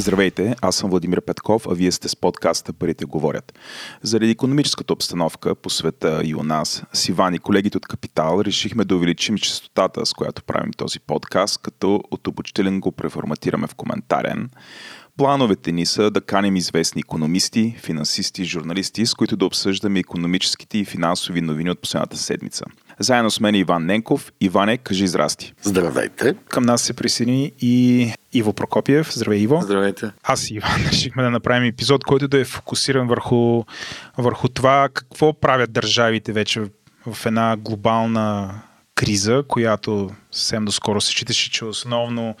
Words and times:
Здравейте, 0.00 0.56
аз 0.62 0.76
съм 0.76 0.90
Владимир 0.90 1.20
Петков, 1.20 1.66
а 1.66 1.74
вие 1.74 1.92
сте 1.92 2.08
с 2.08 2.16
подкаста 2.16 2.72
Парите 2.72 3.04
говорят. 3.04 3.58
Заради 4.02 4.30
економическата 4.30 4.92
обстановка 4.92 5.54
по 5.54 5.70
света 5.70 6.20
и 6.24 6.34
у 6.34 6.42
нас, 6.42 6.82
с 6.92 7.08
Иван 7.08 7.34
и 7.34 7.38
колегите 7.38 7.78
от 7.78 7.86
Капитал 7.86 8.42
решихме 8.44 8.84
да 8.84 8.96
увеличим 8.96 9.38
частотата, 9.38 10.06
с 10.06 10.12
която 10.12 10.42
правим 10.42 10.72
този 10.72 11.00
подкаст, 11.00 11.62
като 11.62 12.02
от 12.10 12.26
обучителен 12.26 12.80
го 12.80 12.92
преформатираме 12.92 13.66
в 13.66 13.74
коментарен. 13.74 14.50
Плановете 15.16 15.72
ни 15.72 15.86
са 15.86 16.10
да 16.10 16.20
каним 16.20 16.56
известни 16.56 17.00
економисти, 17.00 17.76
финансисти, 17.78 18.44
журналисти, 18.44 19.06
с 19.06 19.14
които 19.14 19.36
да 19.36 19.44
обсъждаме 19.44 19.98
економическите 19.98 20.78
и 20.78 20.84
финансови 20.84 21.40
новини 21.40 21.70
от 21.70 21.80
последната 21.80 22.16
седмица. 22.16 22.64
Заедно 23.00 23.30
с 23.30 23.40
мен 23.40 23.54
е 23.54 23.58
Иван 23.58 23.86
Ненков. 23.86 24.32
Иване, 24.40 24.78
кажи 24.78 25.06
здрасти. 25.06 25.52
Здравейте. 25.62 26.34
Към 26.48 26.64
нас 26.64 26.82
се 26.82 26.92
присъедини 26.92 27.52
и 27.60 28.08
Иво 28.32 28.52
Прокопиев. 28.52 29.14
Здравей, 29.14 29.38
Иво. 29.38 29.60
Здравейте. 29.62 30.10
Аз 30.22 30.50
и 30.50 30.54
Иван 30.54 30.76
решихме 30.90 31.22
да 31.22 31.30
направим 31.30 31.68
епизод, 31.68 32.04
който 32.04 32.28
да 32.28 32.40
е 32.40 32.44
фокусиран 32.44 33.08
върху, 33.08 33.62
върху 34.18 34.48
това 34.48 34.88
какво 34.94 35.32
правят 35.32 35.72
държавите 35.72 36.32
вече 36.32 36.62
в 37.06 37.26
една 37.26 37.56
глобална 37.56 38.54
криза, 38.94 39.44
която 39.48 40.10
съвсем 40.32 40.64
доскоро 40.64 41.00
се 41.00 41.10
считаше, 41.10 41.50
че 41.50 41.64
е 41.64 41.68
основно 41.68 42.36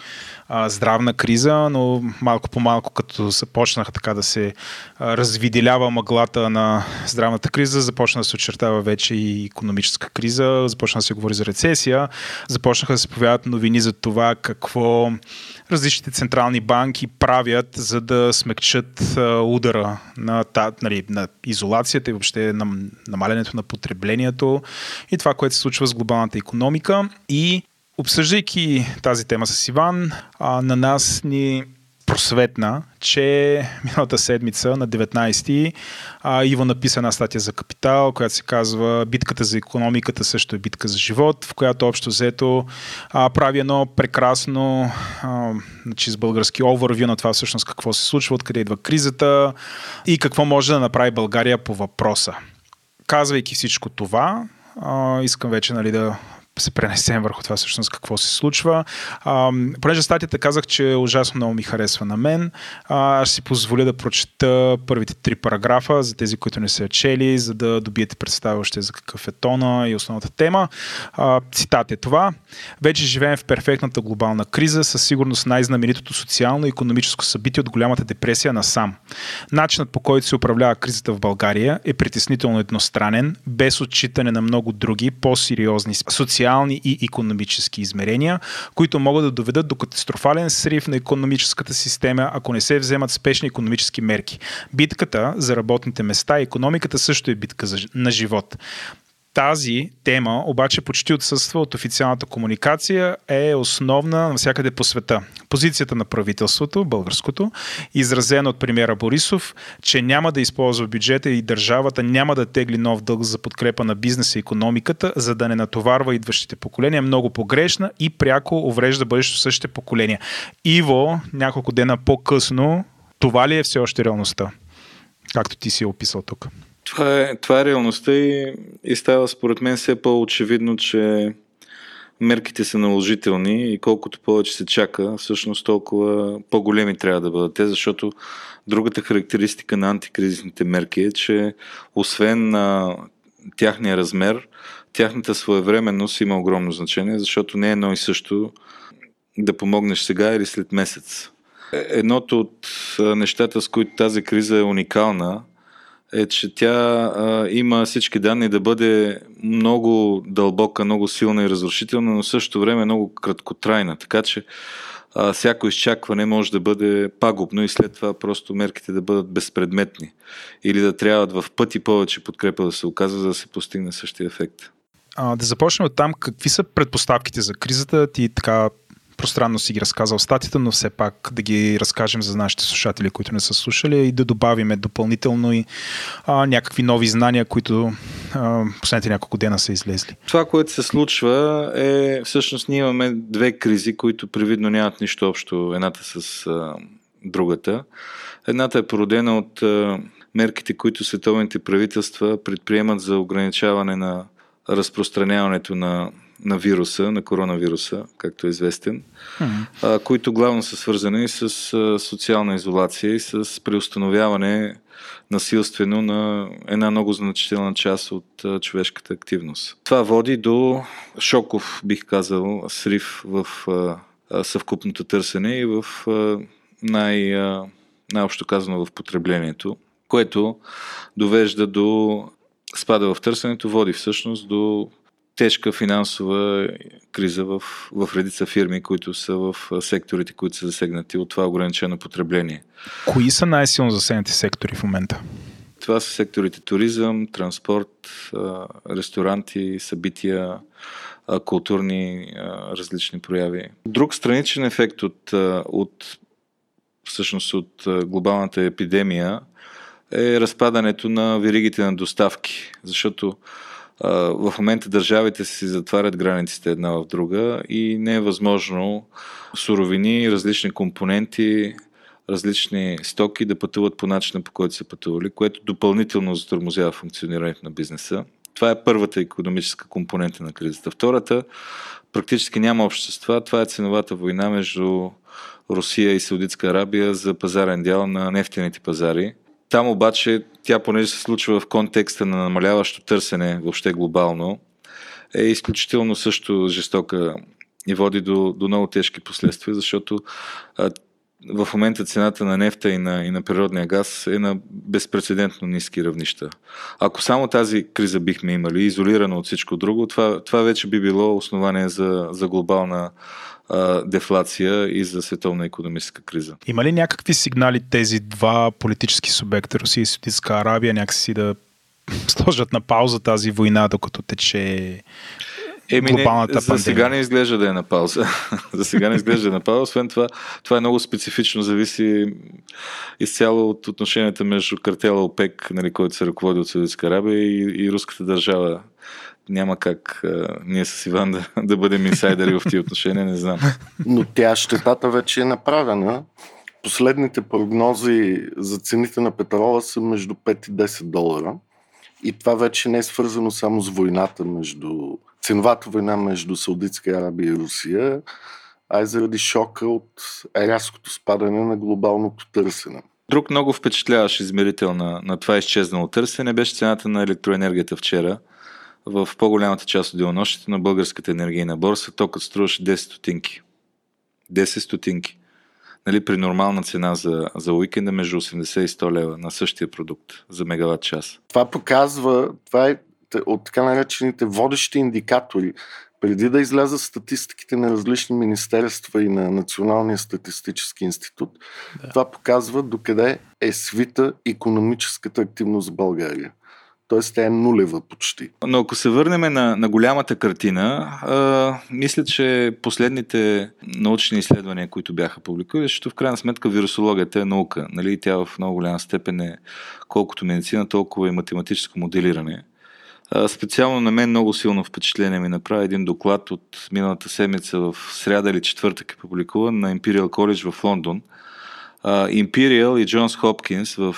а, 0.48 0.68
здравна 0.68 1.14
криза, 1.14 1.68
но 1.70 2.02
малко 2.20 2.50
по 2.50 2.60
малко, 2.60 2.92
като 2.92 3.30
започнаха 3.30 3.92
така 3.92 4.14
да 4.14 4.22
се 4.22 4.54
развиделява 5.00 5.90
мъглата 5.90 6.50
на 6.50 6.84
здравната 7.06 7.48
криза, 7.48 7.80
започна 7.80 8.20
да 8.20 8.24
се 8.24 8.36
очертава 8.36 8.82
вече 8.82 9.14
и 9.14 9.44
економическа 9.44 10.10
криза, 10.10 10.64
започна 10.68 10.98
да 10.98 11.02
се 11.02 11.14
говори 11.14 11.34
за 11.34 11.46
рецесия, 11.46 12.08
започнаха 12.48 12.92
да 12.92 12.98
се 12.98 13.08
повядат 13.08 13.46
новини 13.46 13.80
за 13.80 13.92
това 13.92 14.34
какво 14.34 15.12
различните 15.72 16.10
централни 16.10 16.60
банки 16.60 17.06
правят, 17.06 17.68
за 17.74 18.00
да 18.00 18.32
смекчат 18.32 19.16
а, 19.16 19.40
удара 19.40 19.98
на, 20.16 20.44
та, 20.44 20.72
нали, 20.82 21.04
на 21.08 21.28
изолацията 21.46 22.10
и 22.10 22.12
въобще 22.12 22.52
на 22.52 22.66
намалянето 23.08 23.56
на 23.56 23.62
потреблението 23.62 24.62
и 25.10 25.18
това, 25.18 25.34
което 25.34 25.54
се 25.54 25.60
случва 25.60 25.86
с 25.86 25.94
глобалната 25.94 26.38
економика. 26.38 27.08
И 27.28 27.62
Обсъждайки 28.00 28.86
тази 29.02 29.24
тема 29.24 29.46
с 29.46 29.68
Иван, 29.68 30.12
а, 30.38 30.62
на 30.62 30.76
нас 30.76 31.20
ни 31.24 31.64
просветна, 32.06 32.82
че 33.00 33.68
миналата 33.84 34.18
седмица 34.18 34.76
на 34.76 34.88
19-ти 34.88 35.72
а, 36.22 36.44
Иво 36.44 36.64
написа 36.64 37.00
една 37.00 37.12
статия 37.12 37.40
за 37.40 37.52
капитал, 37.52 38.12
която 38.12 38.34
се 38.34 38.42
казва 38.42 39.06
Битката 39.06 39.44
за 39.44 39.58
економиката 39.58 40.24
също 40.24 40.56
е 40.56 40.58
битка 40.58 40.88
за 40.88 40.98
живот, 40.98 41.44
в 41.44 41.54
която 41.54 41.88
общо 41.88 42.10
взето 42.10 42.64
а, 43.10 43.30
прави 43.30 43.58
едно 43.58 43.86
прекрасно 43.96 44.90
а, 45.22 45.52
значи, 45.86 46.10
с 46.10 46.16
български 46.16 46.62
overview 46.62 47.06
на 47.06 47.16
това 47.16 47.32
всъщност 47.32 47.66
какво 47.66 47.92
се 47.92 48.06
случва, 48.06 48.34
откъде 48.34 48.60
идва 48.60 48.76
кризата 48.76 49.52
и 50.06 50.18
какво 50.18 50.44
може 50.44 50.72
да 50.72 50.80
направи 50.80 51.10
България 51.10 51.58
по 51.58 51.74
въпроса. 51.74 52.34
Казвайки 53.06 53.54
всичко 53.54 53.88
това, 53.88 54.48
а, 54.80 55.22
искам 55.22 55.50
вече 55.50 55.72
нали, 55.72 55.92
да 55.92 56.16
се 56.58 56.70
пренесем 56.70 57.22
върху 57.22 57.42
това 57.42 57.56
всъщност 57.56 57.90
какво 57.90 58.18
се 58.18 58.34
случва. 58.34 58.84
А, 59.20 59.52
понеже 59.80 60.02
статията 60.02 60.38
казах, 60.38 60.66
че 60.66 60.94
ужасно 60.98 61.38
много 61.38 61.54
ми 61.54 61.62
харесва 61.62 62.06
на 62.06 62.16
мен, 62.16 62.50
а, 62.84 63.24
ще 63.24 63.34
си 63.34 63.42
позволя 63.42 63.84
да 63.84 63.92
прочета 63.92 64.76
първите 64.86 65.14
три 65.14 65.34
параграфа 65.34 66.02
за 66.02 66.14
тези, 66.14 66.36
които 66.36 66.60
не 66.60 66.68
са 66.68 66.88
чели, 66.88 67.38
за 67.38 67.54
да 67.54 67.80
добиете 67.80 68.16
представа 68.16 68.60
още 68.60 68.82
за 68.82 68.92
какъв 68.92 69.28
е 69.28 69.32
тона 69.32 69.88
и 69.88 69.94
основната 69.94 70.30
тема. 70.30 70.68
А, 71.12 71.40
цитат 71.52 71.92
е 71.92 71.96
това. 71.96 72.32
Вече 72.82 73.06
живеем 73.06 73.36
в 73.36 73.44
перфектната 73.44 74.00
глобална 74.00 74.44
криза, 74.44 74.84
със 74.84 75.02
сигурност 75.02 75.46
най-знаменитото 75.46 76.14
социално 76.14 76.66
и 76.66 76.68
економическо 76.68 77.24
събитие 77.24 77.60
от 77.60 77.70
голямата 77.70 78.04
депресия 78.04 78.52
на 78.52 78.62
сам. 78.62 78.94
Начинът 79.52 79.90
по 79.90 80.00
който 80.00 80.26
се 80.26 80.36
управлява 80.36 80.74
кризата 80.74 81.12
в 81.12 81.20
България 81.20 81.80
е 81.84 81.92
притеснително 81.92 82.58
едностранен, 82.58 83.36
без 83.46 83.80
отчитане 83.80 84.32
на 84.32 84.40
много 84.40 84.72
други, 84.72 85.10
по-сериозни 85.10 85.94
социални 85.94 86.39
социални 86.40 86.80
и 86.84 86.98
економически 87.02 87.80
измерения, 87.80 88.40
които 88.74 88.98
могат 88.98 89.24
да 89.24 89.30
доведат 89.30 89.68
до 89.68 89.74
катастрофален 89.74 90.50
срив 90.50 90.88
на 90.88 90.96
економическата 90.96 91.74
система, 91.74 92.30
ако 92.34 92.52
не 92.52 92.60
се 92.60 92.78
вземат 92.78 93.10
спешни 93.10 93.46
економически 93.46 94.00
мерки. 94.00 94.38
Битката 94.72 95.34
за 95.36 95.56
работните 95.56 96.02
места 96.02 96.40
и 96.40 96.42
економиката 96.42 96.98
също 96.98 97.30
е 97.30 97.34
битка 97.34 97.66
на 97.94 98.10
живот 98.10 98.56
тази 99.34 99.90
тема 100.04 100.42
обаче 100.46 100.80
почти 100.80 101.12
отсъства 101.12 101.60
от 101.60 101.74
официалната 101.74 102.26
комуникация, 102.26 103.16
е 103.28 103.54
основна 103.54 104.28
навсякъде 104.28 104.70
по 104.70 104.84
света. 104.84 105.22
Позицията 105.48 105.94
на 105.94 106.04
правителството, 106.04 106.84
българското, 106.84 107.52
изразена 107.94 108.50
от 108.50 108.58
премьера 108.58 108.96
Борисов, 108.96 109.54
че 109.82 110.02
няма 110.02 110.32
да 110.32 110.40
използва 110.40 110.86
бюджета 110.86 111.30
и 111.30 111.42
държавата 111.42 112.02
няма 112.02 112.34
да 112.34 112.46
тегли 112.46 112.78
нов 112.78 113.00
дълг 113.00 113.22
за 113.22 113.38
подкрепа 113.38 113.84
на 113.84 113.94
бизнеса 113.94 114.38
и 114.38 114.40
економиката, 114.40 115.12
за 115.16 115.34
да 115.34 115.48
не 115.48 115.54
натоварва 115.54 116.14
идващите 116.14 116.56
поколения, 116.56 117.02
много 117.02 117.30
погрешна 117.30 117.90
и 117.98 118.10
пряко 118.10 118.58
уврежда 118.58 119.04
бъдещето 119.04 119.40
същите 119.40 119.68
поколения. 119.68 120.18
Иво, 120.64 121.20
няколко 121.32 121.72
дена 121.72 121.96
по-късно, 121.96 122.84
това 123.18 123.48
ли 123.48 123.56
е 123.56 123.62
все 123.62 123.78
още 123.78 124.04
реалността? 124.04 124.50
Както 125.34 125.56
ти 125.56 125.70
си 125.70 125.84
е 125.84 125.86
описал 125.86 126.22
тук. 126.22 126.48
Това 126.90 127.20
е, 127.20 127.36
това 127.36 127.60
е 127.60 127.64
реалността 127.64 128.12
и, 128.12 128.54
и 128.84 128.96
става 128.96 129.28
според 129.28 129.60
мен 129.60 129.76
все 129.76 130.02
по-очевидно, 130.02 130.76
че 130.76 131.34
мерките 132.20 132.64
са 132.64 132.78
наложителни 132.78 133.72
и 133.72 133.78
колкото 133.78 134.20
повече 134.20 134.56
се 134.56 134.66
чака, 134.66 135.16
всъщност 135.16 135.66
толкова 135.66 136.40
по-големи 136.50 136.96
трябва 136.96 137.20
да 137.20 137.30
бъдат 137.30 137.54
те, 137.54 137.66
защото 137.66 138.12
другата 138.66 139.00
характеристика 139.00 139.76
на 139.76 139.90
антикризисните 139.90 140.64
мерки 140.64 141.00
е, 141.00 141.12
че 141.12 141.54
освен 141.94 142.50
на 142.50 142.96
тяхния 143.56 143.96
размер, 143.96 144.48
тяхната 144.92 145.34
своевременност 145.34 146.20
има 146.20 146.38
огромно 146.38 146.72
значение, 146.72 147.18
защото 147.18 147.58
не 147.58 147.68
е 147.68 147.72
едно 147.72 147.92
и 147.92 147.96
също 147.96 148.52
да 149.38 149.56
помогнеш 149.56 150.00
сега 150.00 150.34
или 150.34 150.46
след 150.46 150.72
месец. 150.72 151.30
Е, 151.72 151.86
едното 151.88 152.40
от 152.40 152.66
нещата, 153.16 153.60
с 153.60 153.68
които 153.68 153.96
тази 153.96 154.22
криза 154.22 154.58
е 154.58 154.62
уникална, 154.62 155.42
е, 156.12 156.26
че 156.26 156.54
тя 156.54 156.72
а, 157.16 157.48
има 157.50 157.84
всички 157.84 158.18
данни 158.18 158.48
да 158.48 158.60
бъде 158.60 159.20
много 159.42 160.22
дълбока, 160.26 160.84
много 160.84 161.08
силна 161.08 161.42
и 161.42 161.50
разрушителна, 161.50 162.10
но 162.10 162.22
в 162.22 162.26
същото 162.26 162.60
време 162.60 162.84
много 162.84 163.14
краткотрайна. 163.14 163.96
Така 163.96 164.22
че 164.22 164.44
а, 165.14 165.32
всяко 165.32 165.68
изчакване 165.68 166.26
може 166.26 166.50
да 166.50 166.60
бъде 166.60 167.10
пагубно 167.20 167.62
и 167.62 167.68
след 167.68 167.92
това 167.92 168.18
просто 168.18 168.54
мерките 168.54 168.92
да 168.92 169.02
бъдат 169.02 169.32
безпредметни 169.32 170.12
или 170.64 170.80
да 170.80 170.96
трябват 170.96 171.32
в 171.32 171.44
пъти 171.56 171.80
повече 171.80 172.24
подкрепа 172.24 172.64
да 172.64 172.72
се 172.72 172.86
оказва, 172.86 173.18
за 173.18 173.28
да 173.28 173.34
се 173.34 173.46
постигне 173.46 173.92
същия 173.92 174.26
ефект. 174.26 174.70
А, 175.16 175.36
да 175.36 175.44
започнем 175.44 175.86
от 175.86 175.96
там. 175.96 176.14
Какви 176.20 176.48
са 176.48 176.64
предпоставките 176.64 177.40
за 177.40 177.54
кризата? 177.54 178.12
Ти 178.12 178.28
така 178.28 178.68
пространно 179.20 179.58
си 179.58 179.72
ги 179.72 179.80
разказал 179.80 180.18
статията, 180.18 180.58
но 180.58 180.70
все 180.70 180.90
пак 180.90 181.28
да 181.32 181.42
ги 181.42 181.80
разкажем 181.80 182.22
за 182.22 182.36
нашите 182.36 182.64
слушатели, 182.64 183.10
които 183.10 183.34
не 183.34 183.40
са 183.40 183.54
слушали 183.54 183.98
и 183.98 184.12
да 184.12 184.24
добавиме 184.24 184.76
допълнително 184.76 185.52
и 185.52 185.64
а, 186.26 186.46
някакви 186.46 186.82
нови 186.82 187.06
знания, 187.06 187.44
които 187.44 187.92
а, 188.34 188.64
последните 188.80 189.08
няколко 189.08 189.36
дена 189.36 189.58
са 189.58 189.72
излезли. 189.72 190.16
Това, 190.26 190.44
което 190.44 190.72
се 190.72 190.82
случва 190.82 191.72
е, 191.76 192.20
всъщност 192.24 192.68
ние 192.68 192.78
имаме 192.78 193.12
две 193.14 193.52
кризи, 193.52 193.96
които 193.96 194.26
привидно 194.26 194.70
нямат 194.70 195.00
нищо 195.00 195.28
общо 195.28 195.72
едната 195.74 196.00
с 196.04 196.46
а, 196.46 196.74
другата. 197.24 197.84
Едната 198.48 198.78
е 198.78 198.86
породена 198.86 199.38
от 199.38 199.62
а, 199.62 199.98
мерките, 200.34 200.76
които 200.76 201.04
световните 201.04 201.58
правителства 201.58 202.44
предприемат 202.44 203.00
за 203.00 203.16
ограничаване 203.16 203.96
на 203.96 204.24
разпространяването 204.70 205.74
на 205.74 206.10
на 206.44 206.58
вируса, 206.58 207.12
на 207.12 207.22
коронавируса, 207.22 208.04
както 208.18 208.46
е 208.46 208.50
известен, 208.50 209.02
mm-hmm. 209.38 209.66
а, 209.82 209.98
които 209.98 210.32
главно 210.32 210.62
са 210.62 210.76
свързани 210.76 211.28
с 211.28 211.72
а, 211.74 211.98
социална 211.98 212.54
изолация 212.54 213.14
и 213.14 213.20
с 213.20 213.64
преустановяване 213.64 214.76
насилствено 215.30 216.02
на 216.02 216.48
една 216.68 216.90
много 216.90 217.12
значителна 217.12 217.74
част 217.74 218.12
от 218.12 218.44
а, 218.44 218.60
човешката 218.60 219.14
активност. 219.14 219.78
Това 219.84 220.02
води 220.02 220.36
до 220.36 220.84
шоков, 221.18 221.80
бих 221.84 222.04
казал, 222.04 222.64
срив 222.68 223.22
в 223.24 223.46
а, 223.68 224.44
съвкупното 224.44 225.04
търсене 225.04 225.58
и 225.58 225.64
в 225.64 225.84
а, 226.06 226.38
най, 226.82 227.36
а, 227.40 227.64
най-общо 228.12 228.44
казано 228.46 228.84
в 228.84 228.92
потреблението, 228.92 229.76
което 230.08 230.56
довежда 231.16 231.66
до 231.66 232.28
спада 232.76 233.14
в 233.14 233.20
търсенето, 233.20 233.70
води 233.70 233.92
всъщност 233.92 234.48
до 234.48 234.90
тежка 235.40 235.72
финансова 235.72 236.68
криза 237.12 237.44
в, 237.44 237.62
в 237.92 238.08
редица 238.16 238.46
фирми, 238.46 238.82
които 238.82 239.14
са 239.14 239.36
в 239.36 239.56
секторите, 239.80 240.32
които 240.32 240.56
са 240.56 240.66
засегнати 240.66 241.18
от 241.18 241.28
това 241.28 241.46
ограничено 241.46 241.98
потребление. 241.98 242.62
Кои 243.06 243.30
са 243.30 243.46
най-силно 243.46 243.90
засегнати 243.90 244.32
сектори 244.32 244.74
в 244.76 244.82
момента? 244.82 245.20
Това 245.80 246.00
са 246.00 246.10
секторите 246.10 246.60
туризъм, 246.60 247.26
транспорт, 247.32 248.10
ресторанти, 248.90 249.76
събития, 249.78 250.58
културни 251.44 252.32
различни 252.78 253.20
прояви. 253.20 253.68
Друг 253.86 254.14
страничен 254.14 254.64
ефект 254.64 255.02
от, 255.02 255.32
от 255.66 256.18
всъщност 257.04 257.54
от 257.54 257.84
глобалната 257.86 258.62
епидемия 258.62 259.40
е 260.12 260.40
разпадането 260.40 261.08
на 261.08 261.38
веригите 261.38 261.82
на 261.82 261.96
доставки, 261.96 262.72
защото 262.84 263.36
в 264.04 264.54
момента 264.58 264.88
държавите 264.88 265.44
си 265.44 265.66
затварят 265.66 266.16
границите 266.16 266.70
една 266.70 266.90
в 266.90 267.06
друга 267.06 267.62
и 267.68 267.96
не 267.98 268.14
е 268.14 268.20
възможно 268.20 269.06
суровини, 269.56 270.30
различни 270.30 270.70
компоненти, 270.70 271.74
различни 272.30 272.98
стоки 273.02 273.44
да 273.44 273.58
пътуват 273.58 273.96
по 273.96 274.06
начина 274.06 274.42
по 274.42 274.52
който 274.52 274.74
са 274.74 274.84
пътували, 274.84 275.30
което 275.30 275.60
допълнително 275.64 276.34
затормозява 276.34 276.92
функционирането 276.92 277.60
на 277.64 277.70
бизнеса. 277.70 278.24
Това 278.54 278.70
е 278.70 278.84
първата 278.84 279.20
економическа 279.20 279.88
компонента 279.88 280.42
на 280.42 280.52
кризата. 280.52 280.90
Втората, 280.90 281.42
практически 282.12 282.60
няма 282.60 282.84
общества, 282.84 283.40
това 283.40 283.60
е 283.60 283.66
ценовата 283.66 284.14
война 284.14 284.50
между 284.50 285.10
Русия 285.70 286.12
и 286.14 286.20
Саудитска 286.20 286.66
Арабия 286.66 287.14
за 287.14 287.34
пазарен 287.34 287.82
дял 287.82 288.06
на 288.06 288.30
нефтените 288.30 288.80
пазари. 288.80 289.34
Там 289.70 289.88
обаче 289.88 290.44
тя, 290.62 290.78
понеже 290.78 291.06
се 291.06 291.20
случва 291.20 291.60
в 291.60 291.66
контекста 291.66 292.26
на 292.26 292.36
намаляващо 292.36 293.04
търсене 293.04 293.58
въобще 293.62 293.92
глобално, 293.92 294.58
е 295.34 295.42
изключително 295.42 296.16
също 296.16 296.66
жестока 296.68 297.34
и 297.86 297.94
води 297.94 298.20
до, 298.20 298.52
до 298.52 298.68
много 298.68 298.86
тежки 298.86 299.20
последствия, 299.20 299.74
защото 299.74 300.18
а, 300.76 300.90
в 301.54 301.68
момента 301.74 302.04
цената 302.04 302.44
на 302.44 302.58
нефта 302.58 302.90
и 302.90 302.98
на, 302.98 303.24
и 303.24 303.30
на 303.30 303.42
природния 303.42 303.86
газ 303.86 304.26
е 304.26 304.38
на 304.38 304.56
безпредседентно 304.70 305.68
ниски 305.68 306.04
равнища. 306.04 306.50
Ако 306.98 307.22
само 307.22 307.48
тази 307.48 307.86
криза 307.94 308.20
бихме 308.20 308.52
имали, 308.52 308.82
изолирана 308.82 309.38
от 309.38 309.46
всичко 309.46 309.76
друго, 309.76 310.06
това, 310.06 310.44
това 310.44 310.62
вече 310.62 310.86
би 310.86 311.00
било 311.00 311.36
основание 311.36 311.88
за, 311.88 312.28
за 312.32 312.48
глобална 312.48 313.10
а, 313.70 314.02
дефлация 314.06 314.98
и 314.98 315.04
за 315.04 315.22
световна 315.22 315.66
економическа 315.66 316.22
криза. 316.22 316.56
Има 316.66 316.84
ли 316.84 316.92
някакви 316.92 317.34
сигнали 317.34 317.80
тези 317.90 318.20
два 318.20 318.70
политически 318.70 319.30
субекта, 319.30 319.78
Русия 319.80 320.02
и 320.02 320.06
Саудитска 320.06 320.54
Арабия, 320.54 320.94
някакси 320.94 321.34
да 321.34 321.54
сложат 322.28 322.72
на 322.72 322.80
пауза 322.80 323.20
тази 323.20 323.50
война, 323.50 323.88
докато 323.88 324.22
тече 324.22 325.02
Еми, 325.90 326.12
глобалната 326.12 326.54
не, 326.54 326.60
за 326.60 326.78
сега 326.78 327.08
не 327.08 327.16
изглежда 327.16 327.58
да 327.58 327.68
е 327.68 327.72
на 327.72 327.82
пауза. 327.82 328.26
за 328.72 328.84
сега 328.84 329.08
не 329.08 329.14
изглежда 329.14 329.42
да 329.42 329.48
е 329.48 329.52
на 329.52 329.60
пауза. 329.60 329.82
Освен 329.82 330.08
това, 330.08 330.26
това 330.62 330.76
е 330.76 330.80
много 330.80 331.00
специфично, 331.00 331.62
зависи 331.62 332.26
изцяло 333.20 333.70
от 333.70 333.88
отношенията 333.88 334.44
между 334.44 334.76
картела 334.76 335.24
ОПЕК, 335.24 335.68
нали, 335.70 335.92
който 335.92 336.14
се 336.14 336.26
ръководи 336.26 336.60
от 336.60 336.68
Саудитска 336.68 337.06
Арабия 337.06 337.38
и, 337.38 337.84
и 337.84 337.92
руската 337.92 338.24
държава. 338.24 338.80
Няма 339.50 339.76
как 339.76 340.20
а, 340.24 340.58
ние 340.66 340.84
с 340.84 341.06
Иван 341.06 341.30
да, 341.30 341.46
да 341.62 341.76
бъдем 341.76 342.06
инсайдери 342.06 342.58
в 342.58 342.62
тия 342.70 342.80
отношения, 342.80 343.24
не 343.24 343.36
знам. 343.36 343.58
Но 344.06 344.24
тя 344.34 344.56
щетата 344.56 345.10
вече 345.10 345.40
е 345.40 345.44
направена. 345.44 346.22
Последните 346.82 347.40
прогнози 347.40 348.42
за 348.56 348.78
цените 348.78 349.20
на 349.20 349.30
петрола 349.30 349.82
са 349.82 350.00
между 350.00 350.34
5 350.34 350.68
и 350.68 350.72
10 350.72 351.02
долара. 351.04 351.54
И 352.24 352.32
това 352.32 352.54
вече 352.54 352.88
не 352.88 352.98
е 352.98 353.02
свързано 353.02 353.50
само 353.50 353.80
с 353.80 353.88
войната 353.88 354.44
между 354.44 354.90
ценовата 355.42 355.90
война 355.90 356.16
между 356.16 356.56
Саудитска 356.56 357.10
Арабия 357.10 357.52
и 357.52 357.56
Русия, 357.56 358.22
а 358.88 359.00
е 359.00 359.06
заради 359.06 359.38
шока 359.38 359.88
от 359.88 360.10
рязкото 360.56 361.10
спадане 361.10 361.64
на 361.64 361.76
глобалното 361.76 362.46
търсене. 362.52 363.02
Друг 363.30 363.50
много 363.50 363.72
впечатляващ 363.72 364.40
измерител 364.40 364.94
на, 364.94 365.20
на 365.24 365.36
това 365.36 365.58
изчезнало 365.58 366.06
търсене 366.06 366.52
беше 366.52 366.74
цената 366.74 367.08
на 367.08 367.22
електроенергията 367.22 367.96
вчера. 367.96 368.38
В 369.06 369.28
по-голямата 369.38 369.84
част 369.84 370.12
от 370.12 370.18
денонощите 370.18 370.70
на 370.70 370.78
българската 370.78 371.30
енергийна 371.30 371.76
борса 371.76 372.12
токът 372.12 372.42
струваше 372.42 372.84
10 372.84 372.94
стотинки. 372.96 373.62
10 374.52 374.78
стотинки. 374.78 375.38
Нали, 376.06 376.24
при 376.24 376.36
нормална 376.36 376.82
цена 376.82 377.14
за, 377.14 377.48
за 377.56 377.72
уикенда 377.72 378.12
между 378.12 378.36
80 378.36 378.80
и 378.80 378.88
100 378.88 379.12
лева 379.12 379.38
на 379.38 379.50
същия 379.50 379.90
продукт 379.90 380.32
за 380.48 380.64
мегаватт 380.64 381.02
час. 381.02 381.38
Това 381.48 381.70
показва, 381.70 382.50
това 382.66 382.88
е 382.88 382.96
от 383.46 383.64
така 383.64 383.82
наречените 383.82 384.44
водещи 384.44 384.98
индикатори. 384.98 385.72
Преди 386.20 386.48
да 386.48 386.60
излязат 386.60 387.00
статистиките 387.00 387.76
на 387.76 387.90
различни 387.90 388.36
министерства 388.36 389.22
и 389.22 389.28
на 389.28 389.50
Националния 389.50 390.18
статистически 390.18 391.04
институт, 391.04 391.58
да. 392.02 392.08
това 392.08 392.30
показва 392.30 392.82
докъде 392.82 393.38
е 393.60 393.72
свита 393.72 394.32
економическата 394.46 395.40
активност 395.40 395.88
в 395.88 395.94
България. 395.94 396.52
Тоест, 397.10 397.34
тя 397.34 397.46
е 397.46 397.50
нулева 397.50 398.00
почти. 398.00 398.48
Но 398.66 398.78
ако 398.78 398.94
се 398.94 399.08
върнем 399.08 399.52
на, 399.52 399.76
на 399.76 399.88
голямата 399.88 400.36
картина, 400.36 401.08
а, 401.22 401.74
мисля, 401.90 402.24
че 402.24 402.76
последните 402.82 403.70
научни 403.82 404.38
изследвания, 404.38 404.90
които 404.90 405.14
бяха 405.14 405.40
публикувани, 405.40 405.84
защото 405.84 406.10
в 406.10 406.14
крайна 406.14 406.36
сметка 406.36 406.68
вирусологията 406.68 407.40
е 407.40 407.44
наука. 407.44 407.86
Нали? 407.92 408.20
Тя 408.20 408.36
в 408.36 408.48
много 408.58 408.74
голяма 408.74 409.00
степен 409.00 409.40
е 409.40 409.58
колкото 410.08 410.44
медицина, 410.44 410.88
толкова 410.88 411.28
и 411.28 411.30
математическо 411.30 411.98
моделиране. 411.98 412.62
Специално 413.48 414.00
на 414.00 414.10
мен 414.10 414.30
много 414.30 414.52
силно 414.52 414.84
впечатление 414.84 415.40
ми 415.40 415.48
направи 415.48 415.84
един 415.84 416.04
доклад 416.04 416.50
от 416.50 416.88
миналата 416.92 417.28
седмица 417.28 417.78
в 417.78 417.96
сряда 418.12 418.50
или 418.50 418.62
четвъртък 418.62 419.12
е 419.12 419.20
публикуван 419.20 419.80
на 419.80 419.96
Imperial 419.96 420.28
College 420.28 420.70
в 420.70 420.84
Лондон. 420.84 421.22
Imperial 422.04 422.98
и 422.98 423.06
Джонс 423.06 423.36
Хопкинс 423.36 423.94
в 423.94 424.14